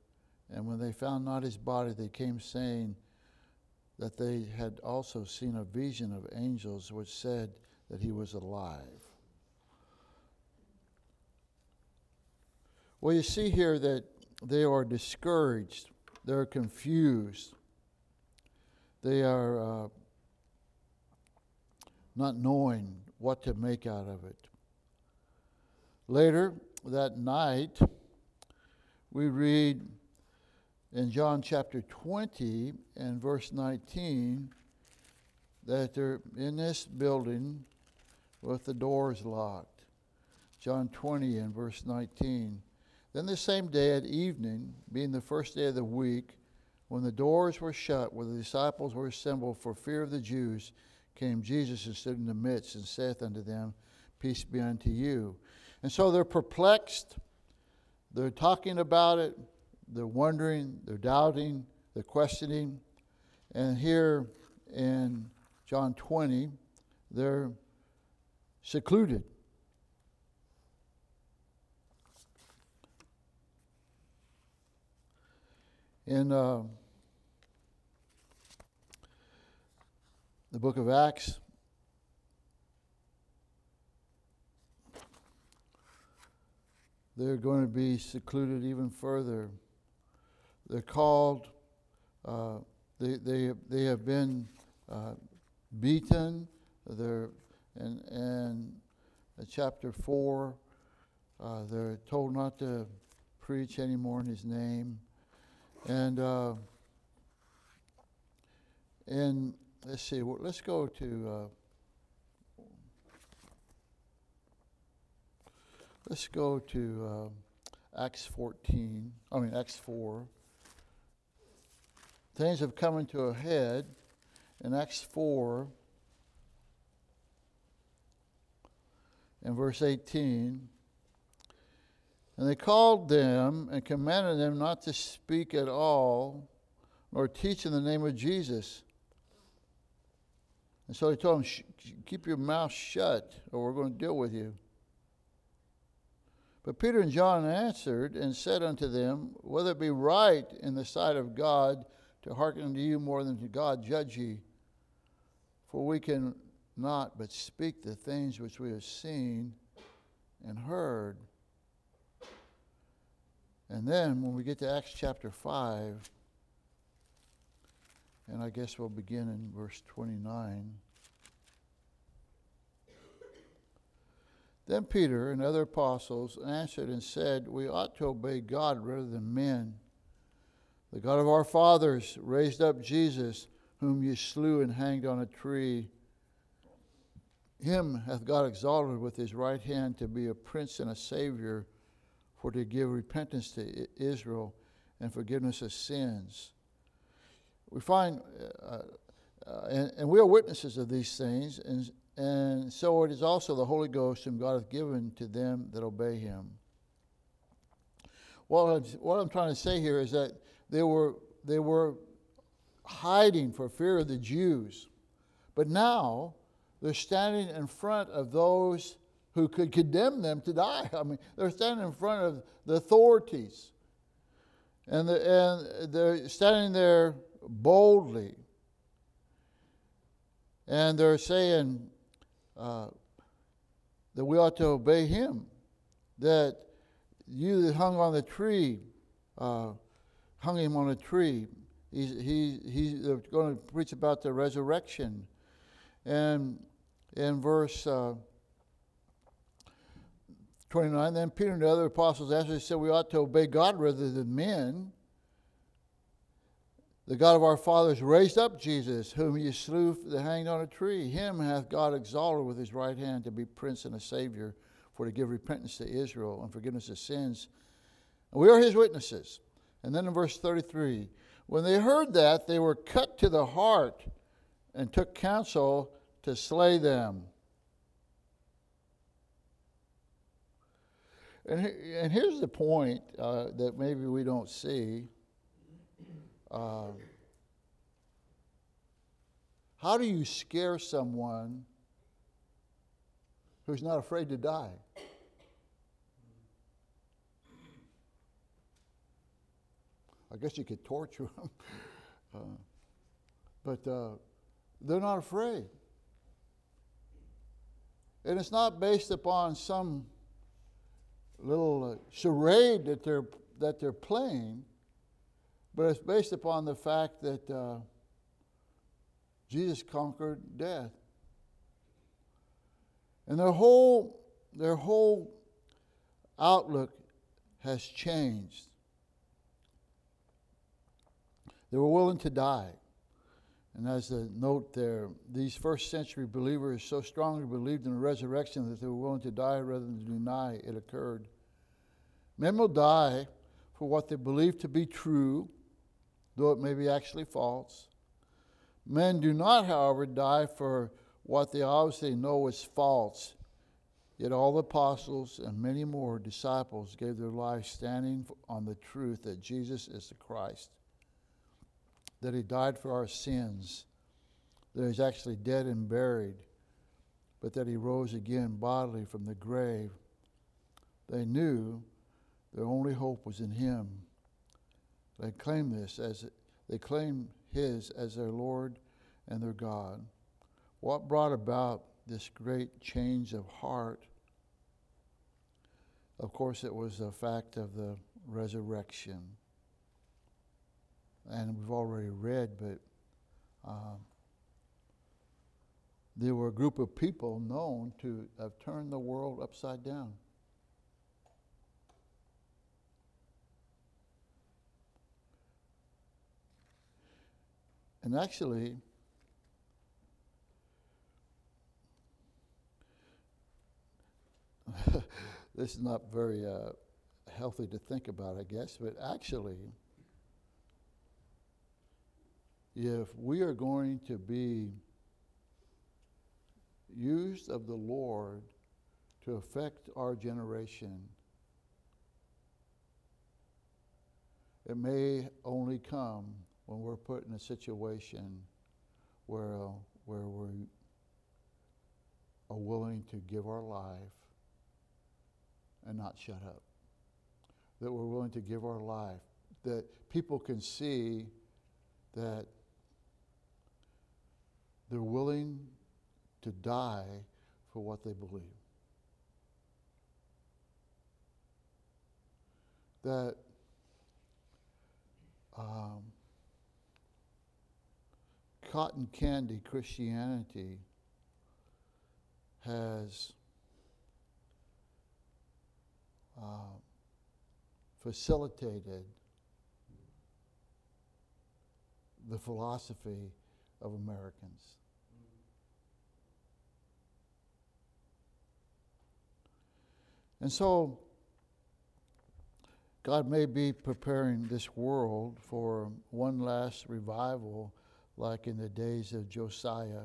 [0.53, 2.95] And when they found not his body, they came saying,
[3.99, 7.51] that they had also seen a vision of angels which said
[7.91, 8.79] that he was alive.
[13.01, 14.05] Well, you see here that
[14.43, 15.91] they are discouraged,
[16.25, 17.55] they're confused,
[19.03, 19.89] they are uh,
[22.17, 24.49] not knowing what to make out of it.
[26.09, 26.55] Later
[26.87, 27.79] that night,
[29.11, 29.87] we read
[30.95, 34.49] in John chapter 20 and verse 19
[35.67, 37.65] that they're in this building
[38.41, 39.83] with the doors locked.
[40.61, 42.63] John 20 and verse 19.
[43.13, 46.37] Then the same day at evening, being the first day of the week,
[46.89, 50.73] when the doors were shut, where the disciples were assembled for fear of the Jews,
[51.17, 53.75] came Jesus and stood in the midst and saith unto them,
[54.21, 55.37] Peace be unto you.
[55.83, 57.17] And so they're perplexed.
[58.13, 59.37] They're talking about it.
[59.89, 60.79] They're wondering.
[60.85, 61.67] They're doubting.
[61.95, 62.81] They're questioning.
[63.55, 64.27] And here
[64.75, 65.31] in
[65.67, 66.51] John 20,
[67.11, 67.53] they're
[68.63, 69.23] secluded.
[76.07, 76.63] In uh,
[80.53, 81.39] the book of Acts,
[87.17, 89.49] they're going to be secluded even further.
[90.69, 91.49] They're called,
[92.25, 92.59] uh,
[92.99, 94.49] they, they, they have been
[94.91, 95.15] uh,
[95.81, 96.49] beaten.
[96.87, 97.31] They're,
[97.77, 98.73] and, and
[99.49, 100.55] chapter 4,
[101.43, 102.87] uh, they're told not to
[103.41, 104.99] preach anymore in his name.
[105.87, 106.55] And, uh,
[109.07, 109.53] and
[109.85, 112.63] let's see, let's go to, uh,
[116.09, 117.31] let's go to
[117.97, 120.27] uh, Acts 14, I mean, Acts 4.
[122.35, 123.87] Things have come into a head
[124.63, 125.69] in Acts 4
[129.45, 130.69] in verse 18.
[132.37, 136.49] And they called them and commanded them not to speak at all,
[137.13, 138.83] nor teach in the name of Jesus.
[140.89, 141.51] And so they told them,
[142.07, 144.55] Keep your mouth shut, or we're going to deal with you.
[146.65, 150.85] But Peter and John answered and said unto them, Whether it be right in the
[150.85, 151.85] sight of God
[152.25, 154.39] to hearken unto you more than to God, judge ye.
[155.71, 156.35] For we can
[156.77, 159.53] not but speak the things which we have seen
[160.47, 161.19] and heard.
[163.69, 166.11] And then when we get to Acts chapter 5,
[168.29, 170.73] and I guess we'll begin in verse 29.
[174.67, 179.35] Then Peter and other apostles answered and said, We ought to obey God rather than
[179.35, 179.75] men.
[180.95, 183.49] The God of our fathers raised up Jesus,
[183.81, 185.89] whom ye slew and hanged on a tree.
[187.61, 191.67] Him hath God exalted with his right hand to be a prince and a savior
[192.41, 194.55] for to give repentance to Israel
[195.01, 196.53] and forgiveness of sins.
[197.71, 198.21] We find,
[198.63, 198.83] uh,
[199.49, 203.57] uh, and, and, we are witnesses of these things, and, and so it is also
[203.57, 206.51] the Holy Ghost whom God hath given to them that obey him.
[208.49, 210.35] I'm, what I'm trying to say here is that
[210.71, 211.95] they were, they were
[212.85, 214.89] hiding for fear of the Jews,
[215.55, 216.35] but now
[216.83, 218.97] they're standing in front of those
[219.35, 220.89] who could condemn them to die.
[220.93, 223.71] I mean, they're standing in front of the authorities.
[224.87, 228.35] And, the, and they're standing there boldly.
[230.69, 231.89] And they're saying
[232.57, 232.89] uh,
[234.15, 235.47] that we ought to obey him.
[236.19, 236.57] That
[237.27, 238.81] you that hung on the tree,
[239.37, 239.71] uh,
[240.45, 241.49] hung him on a tree.
[241.91, 245.27] He's, he, he's going to preach about the resurrection.
[246.05, 246.59] And
[247.17, 247.87] in verse.
[247.87, 248.15] Uh,
[250.75, 251.15] 29.
[251.15, 254.35] Then Peter and the other apostles answered said, We ought to obey God rather than
[254.35, 254.91] men.
[257.07, 261.09] The God of our fathers raised up Jesus, whom ye slew hanged on a tree.
[261.09, 264.57] Him hath God exalted with his right hand to be prince and a savior,
[264.97, 267.47] for to give repentance to Israel and forgiveness of sins.
[268.33, 269.39] And we are his witnesses.
[269.85, 271.11] And then in verse 33,
[271.47, 274.03] when they heard that, they were cut to the heart
[274.75, 275.93] and took counsel
[276.23, 277.25] to slay them.
[281.47, 285.05] And, and here's the point uh, that maybe we don't see.
[286.51, 286.93] Uh,
[289.83, 291.67] how do you scare someone
[293.67, 294.71] who's not afraid to die?
[300.35, 301.51] I guess you could torture them.
[302.35, 302.39] Uh,
[303.65, 304.09] but uh,
[304.81, 305.67] they're not afraid.
[308.25, 310.07] And it's not based upon some
[311.39, 313.23] little uh, charade that they're,
[313.61, 314.65] that they're playing,
[315.77, 317.77] but it's based upon the fact that uh,
[319.49, 320.91] Jesus conquered death.
[323.29, 324.21] And their whole,
[324.53, 325.33] their whole
[326.41, 326.91] outlook
[327.61, 328.67] has changed.
[331.75, 332.71] They were willing to die.
[333.77, 338.71] And as a note there, these first century believers so strongly believed in the resurrection
[338.71, 341.27] that they were willing to die rather than deny it occurred.
[342.39, 343.27] Men will die
[343.77, 345.49] for what they believe to be true,
[346.37, 347.89] though it may be actually false.
[348.87, 350.93] Men do not, however, die for
[351.25, 353.35] what they obviously know is false.
[354.17, 359.25] Yet all the apostles and many more disciples gave their lives standing on the truth
[359.25, 360.71] that Jesus is the Christ,
[362.25, 363.85] that he died for our sins,
[364.75, 366.37] that he's actually dead and buried,
[367.43, 369.91] but that he rose again bodily from the grave.
[371.11, 371.83] They knew
[372.55, 373.89] their only hope was in him.
[375.19, 376.25] They claimed this as
[376.67, 378.79] they claimed his as their Lord
[379.29, 380.03] and their God.
[380.81, 384.07] What brought about this great change of heart?
[386.19, 387.97] Of course, it was the fact of the
[388.27, 389.21] resurrection.
[391.31, 392.79] And we've already read, but
[393.69, 393.99] um,
[396.17, 400.13] there were a group of people known to have turned the world upside down.
[408.03, 408.77] And actually,
[415.55, 416.73] this is not very uh,
[417.35, 419.57] healthy to think about, I guess, but actually,
[422.77, 424.73] if we are going to be
[426.97, 428.43] used of the Lord
[429.25, 431.01] to affect our generation,
[434.69, 436.35] it may only come
[436.67, 438.41] when we're put in a situation
[439.27, 439.71] where, uh,
[440.05, 440.67] where we
[442.51, 443.97] are willing to give our life
[445.87, 446.63] and not shut up.
[447.81, 449.21] That we're willing to give our life.
[449.65, 451.27] That people can see
[452.15, 452.47] that
[454.95, 455.59] they're willing
[456.41, 457.25] to die
[457.73, 458.45] for what they believe.
[463.03, 463.35] That
[465.59, 466.05] um,
[468.71, 470.79] cotton candy Christianity
[472.61, 473.33] has
[476.41, 476.77] uh,
[478.01, 479.03] facilitated
[482.31, 483.33] the philosophy
[483.83, 484.77] of Americans.
[490.45, 490.99] And so,
[493.03, 497.73] God may be preparing this world for one last revival,
[498.19, 500.05] like in the days of Josiah,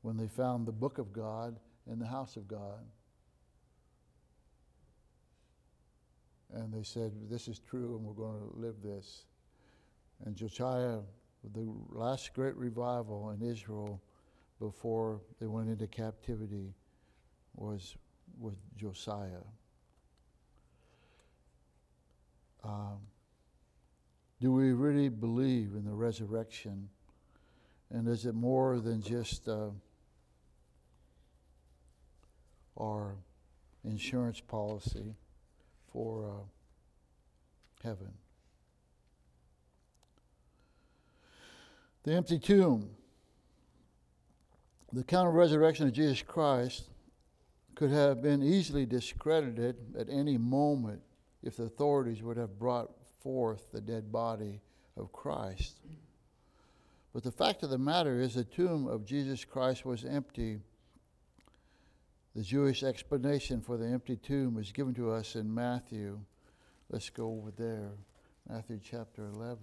[0.00, 2.80] when they found the book of God in the house of God.
[6.54, 9.26] And they said, This is true, and we're going to live this.
[10.24, 11.00] And Josiah,
[11.52, 14.00] the last great revival in Israel
[14.60, 16.72] before they went into captivity,
[17.56, 17.96] was,
[18.38, 19.44] was Josiah.
[22.62, 22.98] Um,
[24.40, 26.88] do we really believe in the resurrection?
[27.90, 29.68] And is it more than just uh,
[32.78, 33.14] our
[33.84, 35.14] insurance policy
[35.92, 38.12] for uh, heaven?
[42.02, 42.90] The empty tomb.
[44.92, 46.88] The account of resurrection of Jesus Christ
[47.76, 51.02] could have been easily discredited at any moment
[51.42, 54.60] if the authorities would have brought forth the dead body
[54.96, 55.76] of Christ.
[57.12, 60.58] But the fact of the matter is, the tomb of Jesus Christ was empty.
[62.34, 66.18] The Jewish explanation for the empty tomb is given to us in Matthew.
[66.90, 67.92] Let's go over there.
[68.48, 69.58] Matthew chapter 11,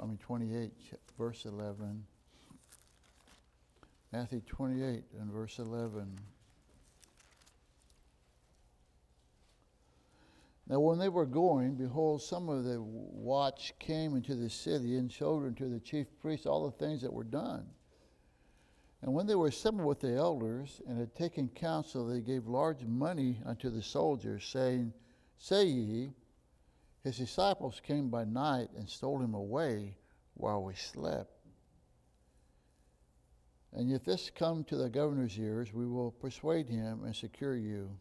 [0.00, 0.70] I mean 28,
[1.16, 2.04] verse 11.
[4.12, 6.18] Matthew 28 and verse 11.
[10.68, 15.10] Now, when they were going, behold, some of the watch came into the city and
[15.10, 17.66] showed unto the chief priests all the things that were done.
[19.00, 22.84] And when they were assembled with the elders and had taken counsel, they gave large
[22.84, 24.92] money unto the soldiers, saying,
[25.38, 26.12] Say ye,
[27.02, 29.94] his disciples came by night and stole him away
[30.34, 31.32] while we slept.
[33.72, 37.96] And if this come to the governor's ears, we will persuade him and secure you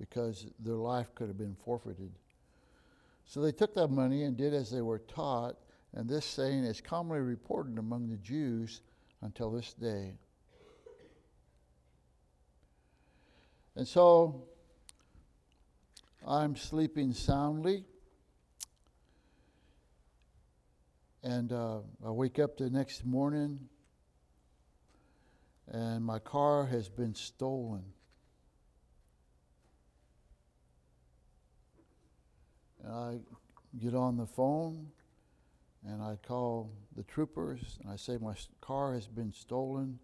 [0.00, 2.10] because their life could have been forfeited.
[3.26, 5.56] So they took that money and did as they were taught,
[5.94, 8.80] and this saying is commonly reported among the Jews
[9.20, 10.14] until this day.
[13.76, 14.48] And so
[16.26, 17.84] I'm sleeping soundly.
[21.22, 23.68] And uh, I wake up the next morning,
[25.68, 27.84] and my car has been stolen.
[32.84, 33.18] And I
[33.78, 34.86] get on the phone
[35.86, 39.98] and I call the troopers and I say, My car has been stolen,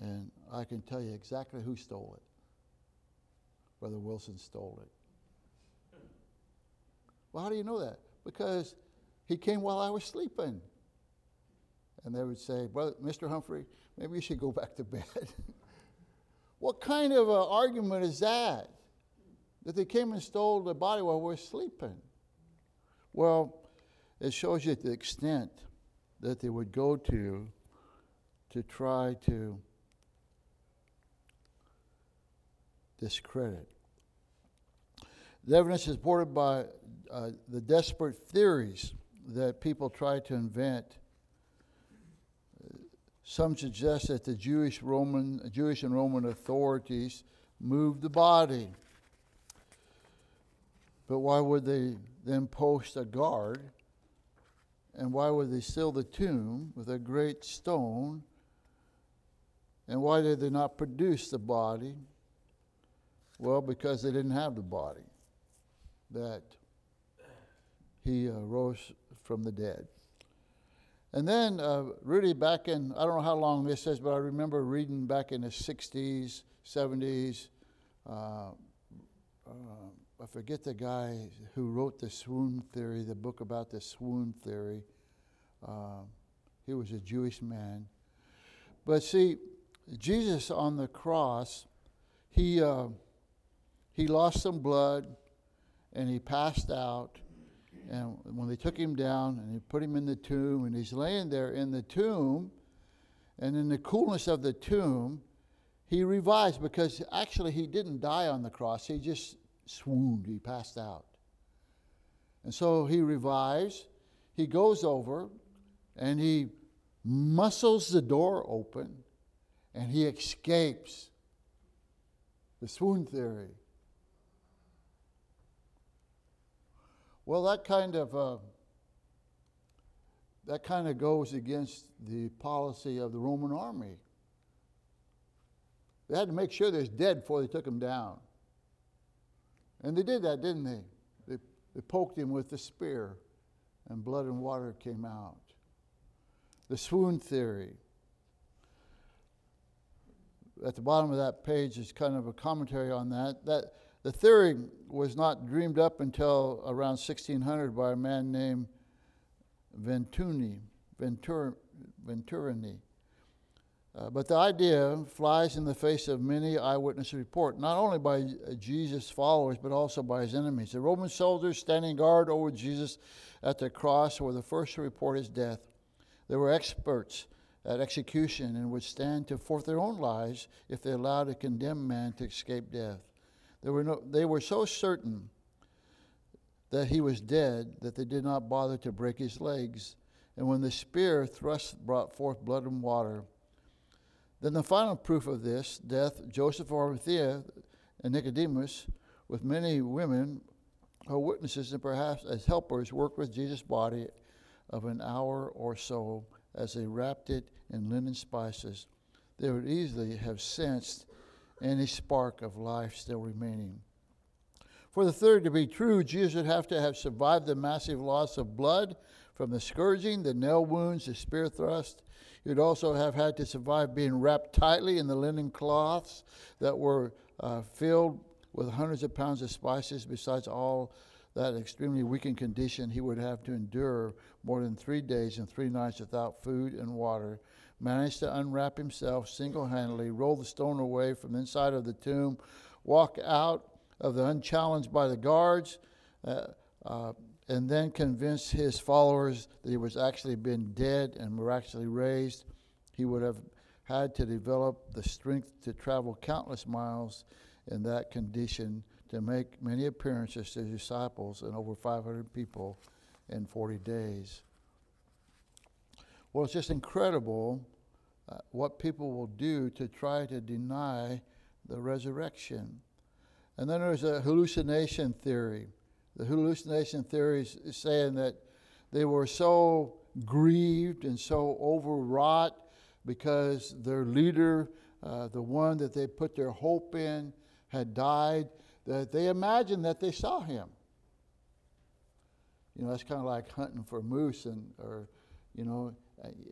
[0.00, 2.22] and I can tell you exactly who stole it.
[3.80, 4.88] Brother Wilson stole it.
[7.32, 7.98] Well, how do you know that?
[8.24, 8.74] Because
[9.26, 10.60] he came while I was sleeping.
[12.04, 13.28] And they would say, Brother, Mr.
[13.28, 13.66] Humphrey,
[13.98, 15.04] maybe you should go back to bed.
[16.58, 18.70] what kind of an argument is that?
[19.66, 21.96] That they came and stole the body while we're sleeping.
[23.12, 23.68] Well,
[24.20, 25.50] it shows you the extent
[26.20, 27.48] that they would go to
[28.50, 29.58] to try to
[33.00, 33.68] discredit.
[35.44, 36.66] The evidence is supported by
[37.10, 38.94] uh, the desperate theories
[39.34, 40.98] that people try to invent.
[43.24, 47.24] Some suggest that the Jewish Roman, Jewish and Roman authorities
[47.60, 48.68] moved the body.
[51.06, 53.60] But why would they then post a guard?
[54.94, 58.22] And why would they seal the tomb with a great stone?
[59.88, 61.94] And why did they not produce the body?
[63.38, 65.04] Well, because they didn't have the body
[66.10, 66.42] that
[68.02, 68.92] he uh, rose
[69.22, 69.86] from the dead.
[71.12, 74.18] And then, uh, really, back in, I don't know how long this is, but I
[74.18, 77.48] remember reading back in the 60s, 70s.
[78.08, 78.50] Uh,
[79.46, 79.52] uh,
[80.18, 84.82] I forget the guy who wrote the swoon theory, the book about the swoon theory.
[85.66, 86.04] Uh,
[86.64, 87.86] he was a Jewish man.
[88.86, 89.36] But see,
[89.98, 91.66] Jesus on the cross,
[92.30, 92.86] he, uh,
[93.92, 95.06] he lost some blood
[95.92, 97.18] and he passed out.
[97.90, 100.94] And when they took him down and they put him in the tomb, and he's
[100.94, 102.50] laying there in the tomb,
[103.38, 105.20] and in the coolness of the tomb,
[105.88, 109.36] he revives because actually he didn't die on the cross, he just
[109.66, 111.04] swooned, he passed out.
[112.44, 113.86] And so he revives,
[114.34, 115.28] he goes over,
[115.96, 116.48] and he
[117.04, 118.96] muscles the door open,
[119.74, 121.10] and he escapes.
[122.62, 123.50] The swoon theory.
[127.26, 128.38] Well, that kind of uh,
[130.46, 133.98] that kind of goes against the policy of the Roman army.
[136.08, 138.18] They had to make sure they're dead before they took him down.
[139.82, 140.80] And they did that, didn't they?
[141.28, 141.36] They,
[141.74, 143.16] they poked him with the spear,
[143.88, 145.36] and blood and water came out.
[146.68, 147.74] The swoon theory.
[150.66, 153.44] At the bottom of that page is kind of a commentary on that.
[153.44, 153.72] That
[154.02, 154.56] the theory
[154.88, 158.66] was not dreamed up until around 1600 by a man named
[159.80, 160.60] Ventuni,
[161.00, 161.54] Ventur,
[162.06, 162.78] Venturini.
[163.96, 168.18] Uh, but the idea flies in the face of many eyewitness reports, not only by
[168.18, 170.72] uh, Jesus' followers, but also by his enemies.
[170.72, 172.98] The Roman soldiers standing guard over Jesus
[173.42, 175.60] at the cross were the first to report his death.
[176.28, 177.26] They were experts
[177.64, 181.88] at execution and would stand to forfeit their own lives if they allowed a condemned
[181.88, 182.98] man to escape death.
[183.62, 185.30] They were, no, they were so certain
[186.70, 189.96] that he was dead that they did not bother to break his legs.
[190.36, 193.24] And when the spear thrust brought forth blood and water,
[194.40, 197.42] then the final proof of this death, Joseph of Arimathea
[198.04, 198.86] and Nicodemus,
[199.28, 200.40] with many women,
[201.08, 204.06] who witnesses and perhaps as helpers, worked with Jesus' body
[204.70, 208.86] of an hour or so as they wrapped it in linen spices.
[209.38, 211.06] They would easily have sensed
[211.62, 213.80] any spark of life still remaining.
[214.90, 218.38] For the third to be true, Jesus would have to have survived the massive loss
[218.38, 218.96] of blood
[219.34, 222.02] from the scourging, the nail wounds, the spear thrust.
[222.46, 226.22] Would also have had to survive being wrapped tightly in the linen cloths
[226.60, 228.20] that were uh, filled
[228.52, 230.92] with hundreds of pounds of spices, besides all
[231.34, 235.68] that extremely weakened condition, he would have to endure more than three days and three
[235.68, 237.40] nights without food and water.
[237.80, 241.92] Managed to unwrap himself single handedly, roll the stone away from the inside of the
[241.92, 242.38] tomb,
[242.84, 243.66] walk out
[244.00, 245.78] of the unchallenged by the guards,
[246.24, 246.46] uh,
[246.86, 247.12] uh,
[247.48, 252.44] and then convince his followers that he was actually been dead and miraculously raised.
[252.96, 253.36] He would have
[253.84, 257.24] had to develop the strength to travel countless miles
[257.70, 262.80] in that condition to make many appearances to disciples and over 500 people
[263.28, 264.42] in 40 days.
[266.32, 267.64] Well, it's just incredible
[268.28, 271.22] uh, what people will do to try to deny
[271.68, 272.80] the resurrection.
[273.56, 275.68] And then there's a hallucination theory.
[276.16, 278.34] The hallucination theory is saying that
[278.92, 282.56] they were so grieved and so overwrought
[283.04, 284.70] because their leader,
[285.02, 287.32] uh, the one that they put their hope in,
[287.68, 288.48] had died,
[288.86, 290.68] that they imagined that they saw him.
[292.74, 295.08] you know, that's kind of like hunting for moose and, or,
[295.54, 295.94] you know,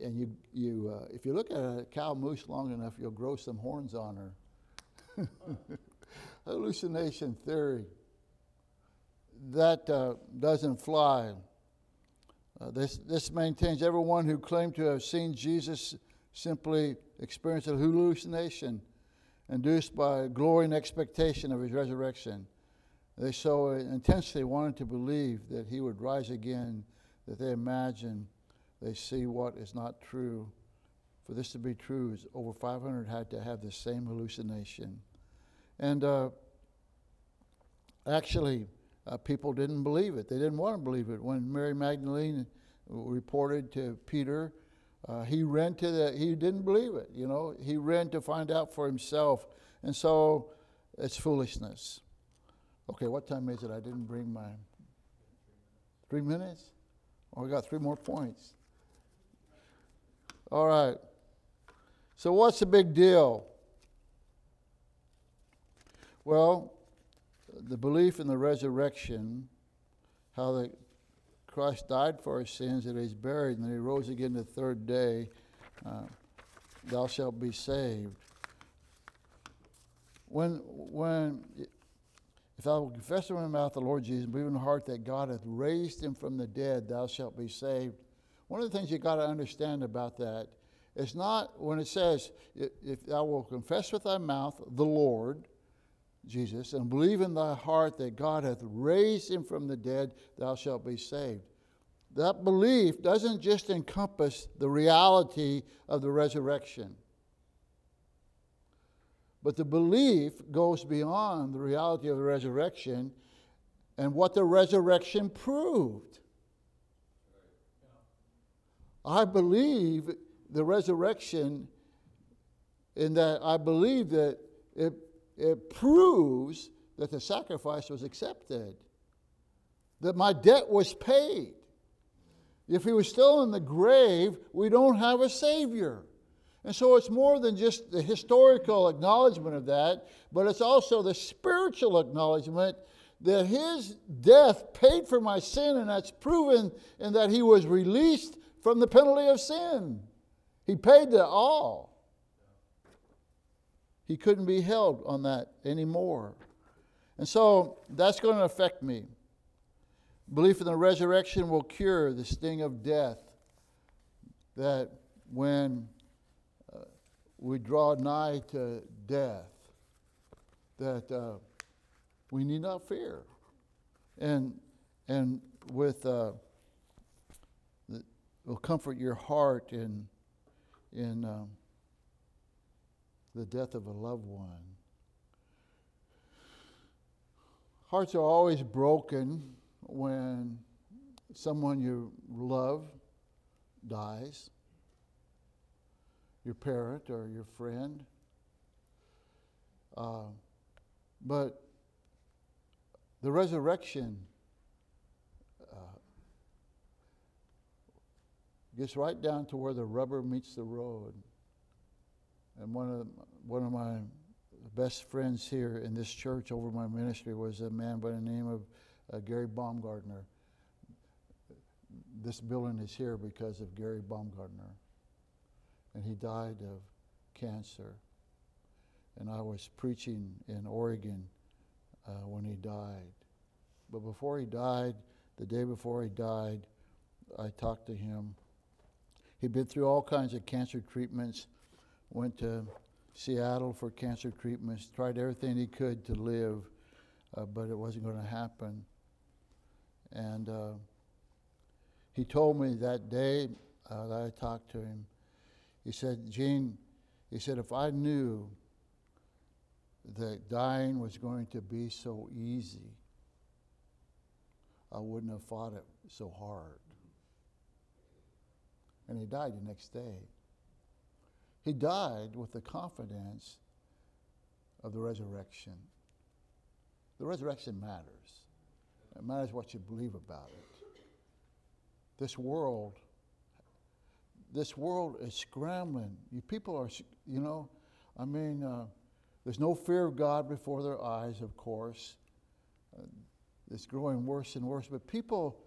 [0.01, 3.35] and you, you uh, if you look at a cow moose long enough, you'll grow
[3.35, 5.27] some horns on her.
[6.45, 7.85] Hallucination theory.
[9.51, 11.33] That uh, doesn't fly.
[12.59, 15.95] Uh, this, this maintains everyone who claimed to have seen Jesus
[16.33, 18.81] simply experienced a hallucination
[19.49, 22.47] induced by glory and expectation of his resurrection.
[23.17, 26.83] They so intensely wanted to believe that he would rise again
[27.27, 28.27] that they imagine
[28.81, 30.49] they see what is not true.
[31.25, 34.99] For this to be true, over 500 had to have the same hallucination.
[35.79, 36.29] And uh,
[38.05, 38.67] actually,
[39.07, 40.27] uh, people didn't believe it.
[40.29, 41.21] They didn't want to believe it.
[41.21, 42.45] When Mary Magdalene
[42.87, 44.53] reported to Peter,
[45.07, 47.55] uh, he ran to the, he didn't believe it, you know.
[47.61, 49.45] He ran to find out for himself.
[49.83, 50.49] And so
[50.97, 52.01] it's foolishness.
[52.89, 53.71] Okay, what time is it?
[53.71, 54.47] I didn't bring my.
[56.09, 56.63] Three minutes?
[57.35, 58.53] Oh, we got three more points.
[60.51, 60.95] All right.
[62.15, 63.45] So, what's the big deal?
[66.23, 66.74] Well,
[67.61, 69.47] the belief in the resurrection,
[70.35, 70.71] how that
[71.47, 74.85] Christ died for our sins, that he's buried, and that he rose again the third
[74.85, 75.29] day,
[75.85, 76.03] uh,
[76.85, 78.15] thou shalt be saved.
[80.27, 81.43] When, when
[82.57, 85.03] if thou wilt confess with thy mouth the Lord Jesus, believe in the heart that
[85.03, 87.95] God hath raised him from the dead, thou shalt be saved.
[88.47, 90.47] One of the things you got to understand about that
[90.95, 95.47] is not when it says, if thou wilt confess with thy mouth the Lord,
[96.27, 100.55] Jesus, and believe in thy heart that God hath raised him from the dead, thou
[100.55, 101.43] shalt be saved.
[102.15, 106.95] That belief doesn't just encompass the reality of the resurrection.
[109.43, 113.11] But the belief goes beyond the reality of the resurrection
[113.97, 116.19] and what the resurrection proved.
[119.05, 120.09] I believe
[120.49, 121.67] the resurrection
[122.95, 124.39] in that I believe that
[124.75, 124.93] it,
[125.37, 128.75] it proves that the sacrifice was accepted,
[130.01, 131.53] that my debt was paid.
[132.67, 136.03] If he was still in the grave, we don't have a Savior.
[136.63, 141.13] And so it's more than just the historical acknowledgement of that, but it's also the
[141.13, 142.75] spiritual acknowledgement
[143.21, 148.37] that his death paid for my sin, and that's proven in that he was released
[148.63, 149.99] from the penalty of sin.
[150.65, 151.94] He paid it all.
[154.07, 156.35] He couldn't be held on that anymore.
[157.17, 159.05] And so that's going to affect me.
[160.33, 163.19] Belief in the resurrection will cure the sting of death.
[164.57, 164.89] That
[165.31, 165.87] when
[167.37, 169.45] we draw nigh to death,
[170.79, 171.37] that uh,
[172.31, 173.23] we need not fear.
[174.17, 174.53] And,
[175.07, 175.41] and
[175.71, 176.31] with, uh,
[178.45, 180.07] will comfort your heart in,
[180.93, 181.49] in um,
[183.35, 184.63] the death of a loved one.
[187.87, 189.43] Hearts are always broken
[189.81, 190.57] when
[191.33, 192.87] someone you love
[193.87, 194.49] dies
[196.45, 198.05] your parent or your friend.
[199.97, 200.27] Uh,
[201.25, 201.63] but
[203.23, 204.17] the resurrection
[205.73, 205.97] uh,
[208.77, 211.13] gets right down to where the rubber meets the road.
[212.61, 213.07] And one of,
[213.47, 213.97] one of my
[214.75, 218.47] best friends here in this church over my ministry was a man by the name
[218.47, 218.61] of
[219.13, 220.23] uh, Gary Baumgartner.
[222.23, 224.71] This building is here because of Gary Baumgartner
[225.95, 226.81] and he died of
[227.33, 227.95] cancer.
[229.19, 231.23] And I was preaching in Oregon
[232.05, 233.13] uh, when he died.
[233.91, 234.95] But before he died,
[235.37, 236.61] the day before he died,
[237.39, 238.35] I talked to him.
[239.39, 241.47] He'd been through all kinds of cancer treatments,
[242.15, 242.65] went to
[243.13, 246.63] Seattle for cancer treatments, tried everything he could to live,
[247.35, 248.85] uh, but it wasn't going to happen.
[250.13, 250.73] And uh,
[252.13, 253.49] he told me that day
[253.89, 255.05] uh, that I talked to him,
[255.83, 256.77] he said, Gene,
[257.29, 258.49] he said, if I knew
[260.17, 262.93] that dying was going to be so easy,
[264.89, 266.79] I wouldn't have fought it so hard.
[269.09, 270.29] And he died the next day.
[271.65, 273.57] He died with the confidence
[274.83, 275.73] of the resurrection.
[277.19, 278.43] The resurrection matters.
[279.17, 280.65] It matters what you believe about it.
[282.17, 282.99] This world
[284.55, 286.15] this world is scrambling.
[286.31, 286.89] You people are,
[287.27, 287.69] you know,
[288.17, 288.85] I mean, uh,
[289.43, 292.15] there's no fear of God before their eyes, of course.
[292.97, 293.01] Uh,
[293.69, 294.87] it's growing worse and worse.
[294.89, 295.57] But people,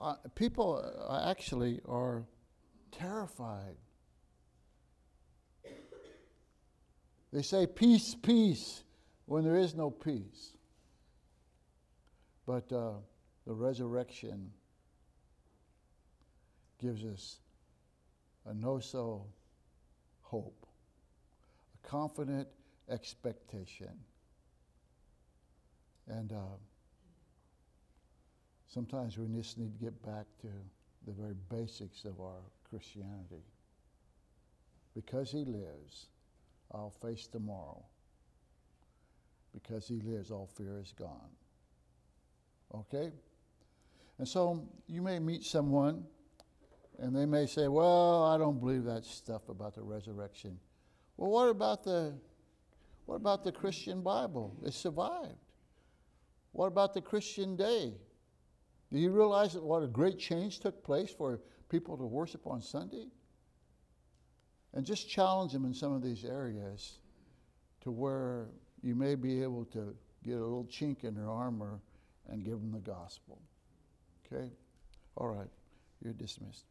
[0.00, 2.24] uh, people uh, actually are
[2.90, 3.76] terrified.
[7.36, 8.82] They say peace, peace,
[9.26, 10.54] when there is no peace.
[12.46, 12.92] But uh,
[13.46, 14.52] the resurrection
[16.80, 17.40] gives us
[18.46, 19.26] a no so
[20.22, 20.66] hope,
[21.74, 22.48] a confident
[22.88, 23.92] expectation.
[26.08, 26.56] And uh,
[28.66, 30.48] sometimes we just need to get back to
[31.06, 33.44] the very basics of our Christianity.
[34.94, 36.06] Because he lives,
[36.72, 37.84] I'll face tomorrow.
[39.52, 41.30] Because he lives, all fear is gone.
[42.74, 43.12] Okay?
[44.18, 46.04] And so you may meet someone
[46.98, 50.58] and they may say, Well, I don't believe that stuff about the resurrection.
[51.16, 52.14] Well, what about the
[53.06, 54.56] what about the Christian Bible?
[54.64, 55.38] It survived.
[56.52, 57.94] What about the Christian day?
[58.92, 62.60] Do you realize that what a great change took place for people to worship on
[62.60, 63.06] Sunday?
[64.76, 66.98] And just challenge them in some of these areas
[67.80, 68.48] to where
[68.82, 71.80] you may be able to get a little chink in their armor
[72.28, 73.38] and give them the gospel.
[74.26, 74.50] Okay?
[75.16, 75.48] All right.
[76.04, 76.64] You're dismissed.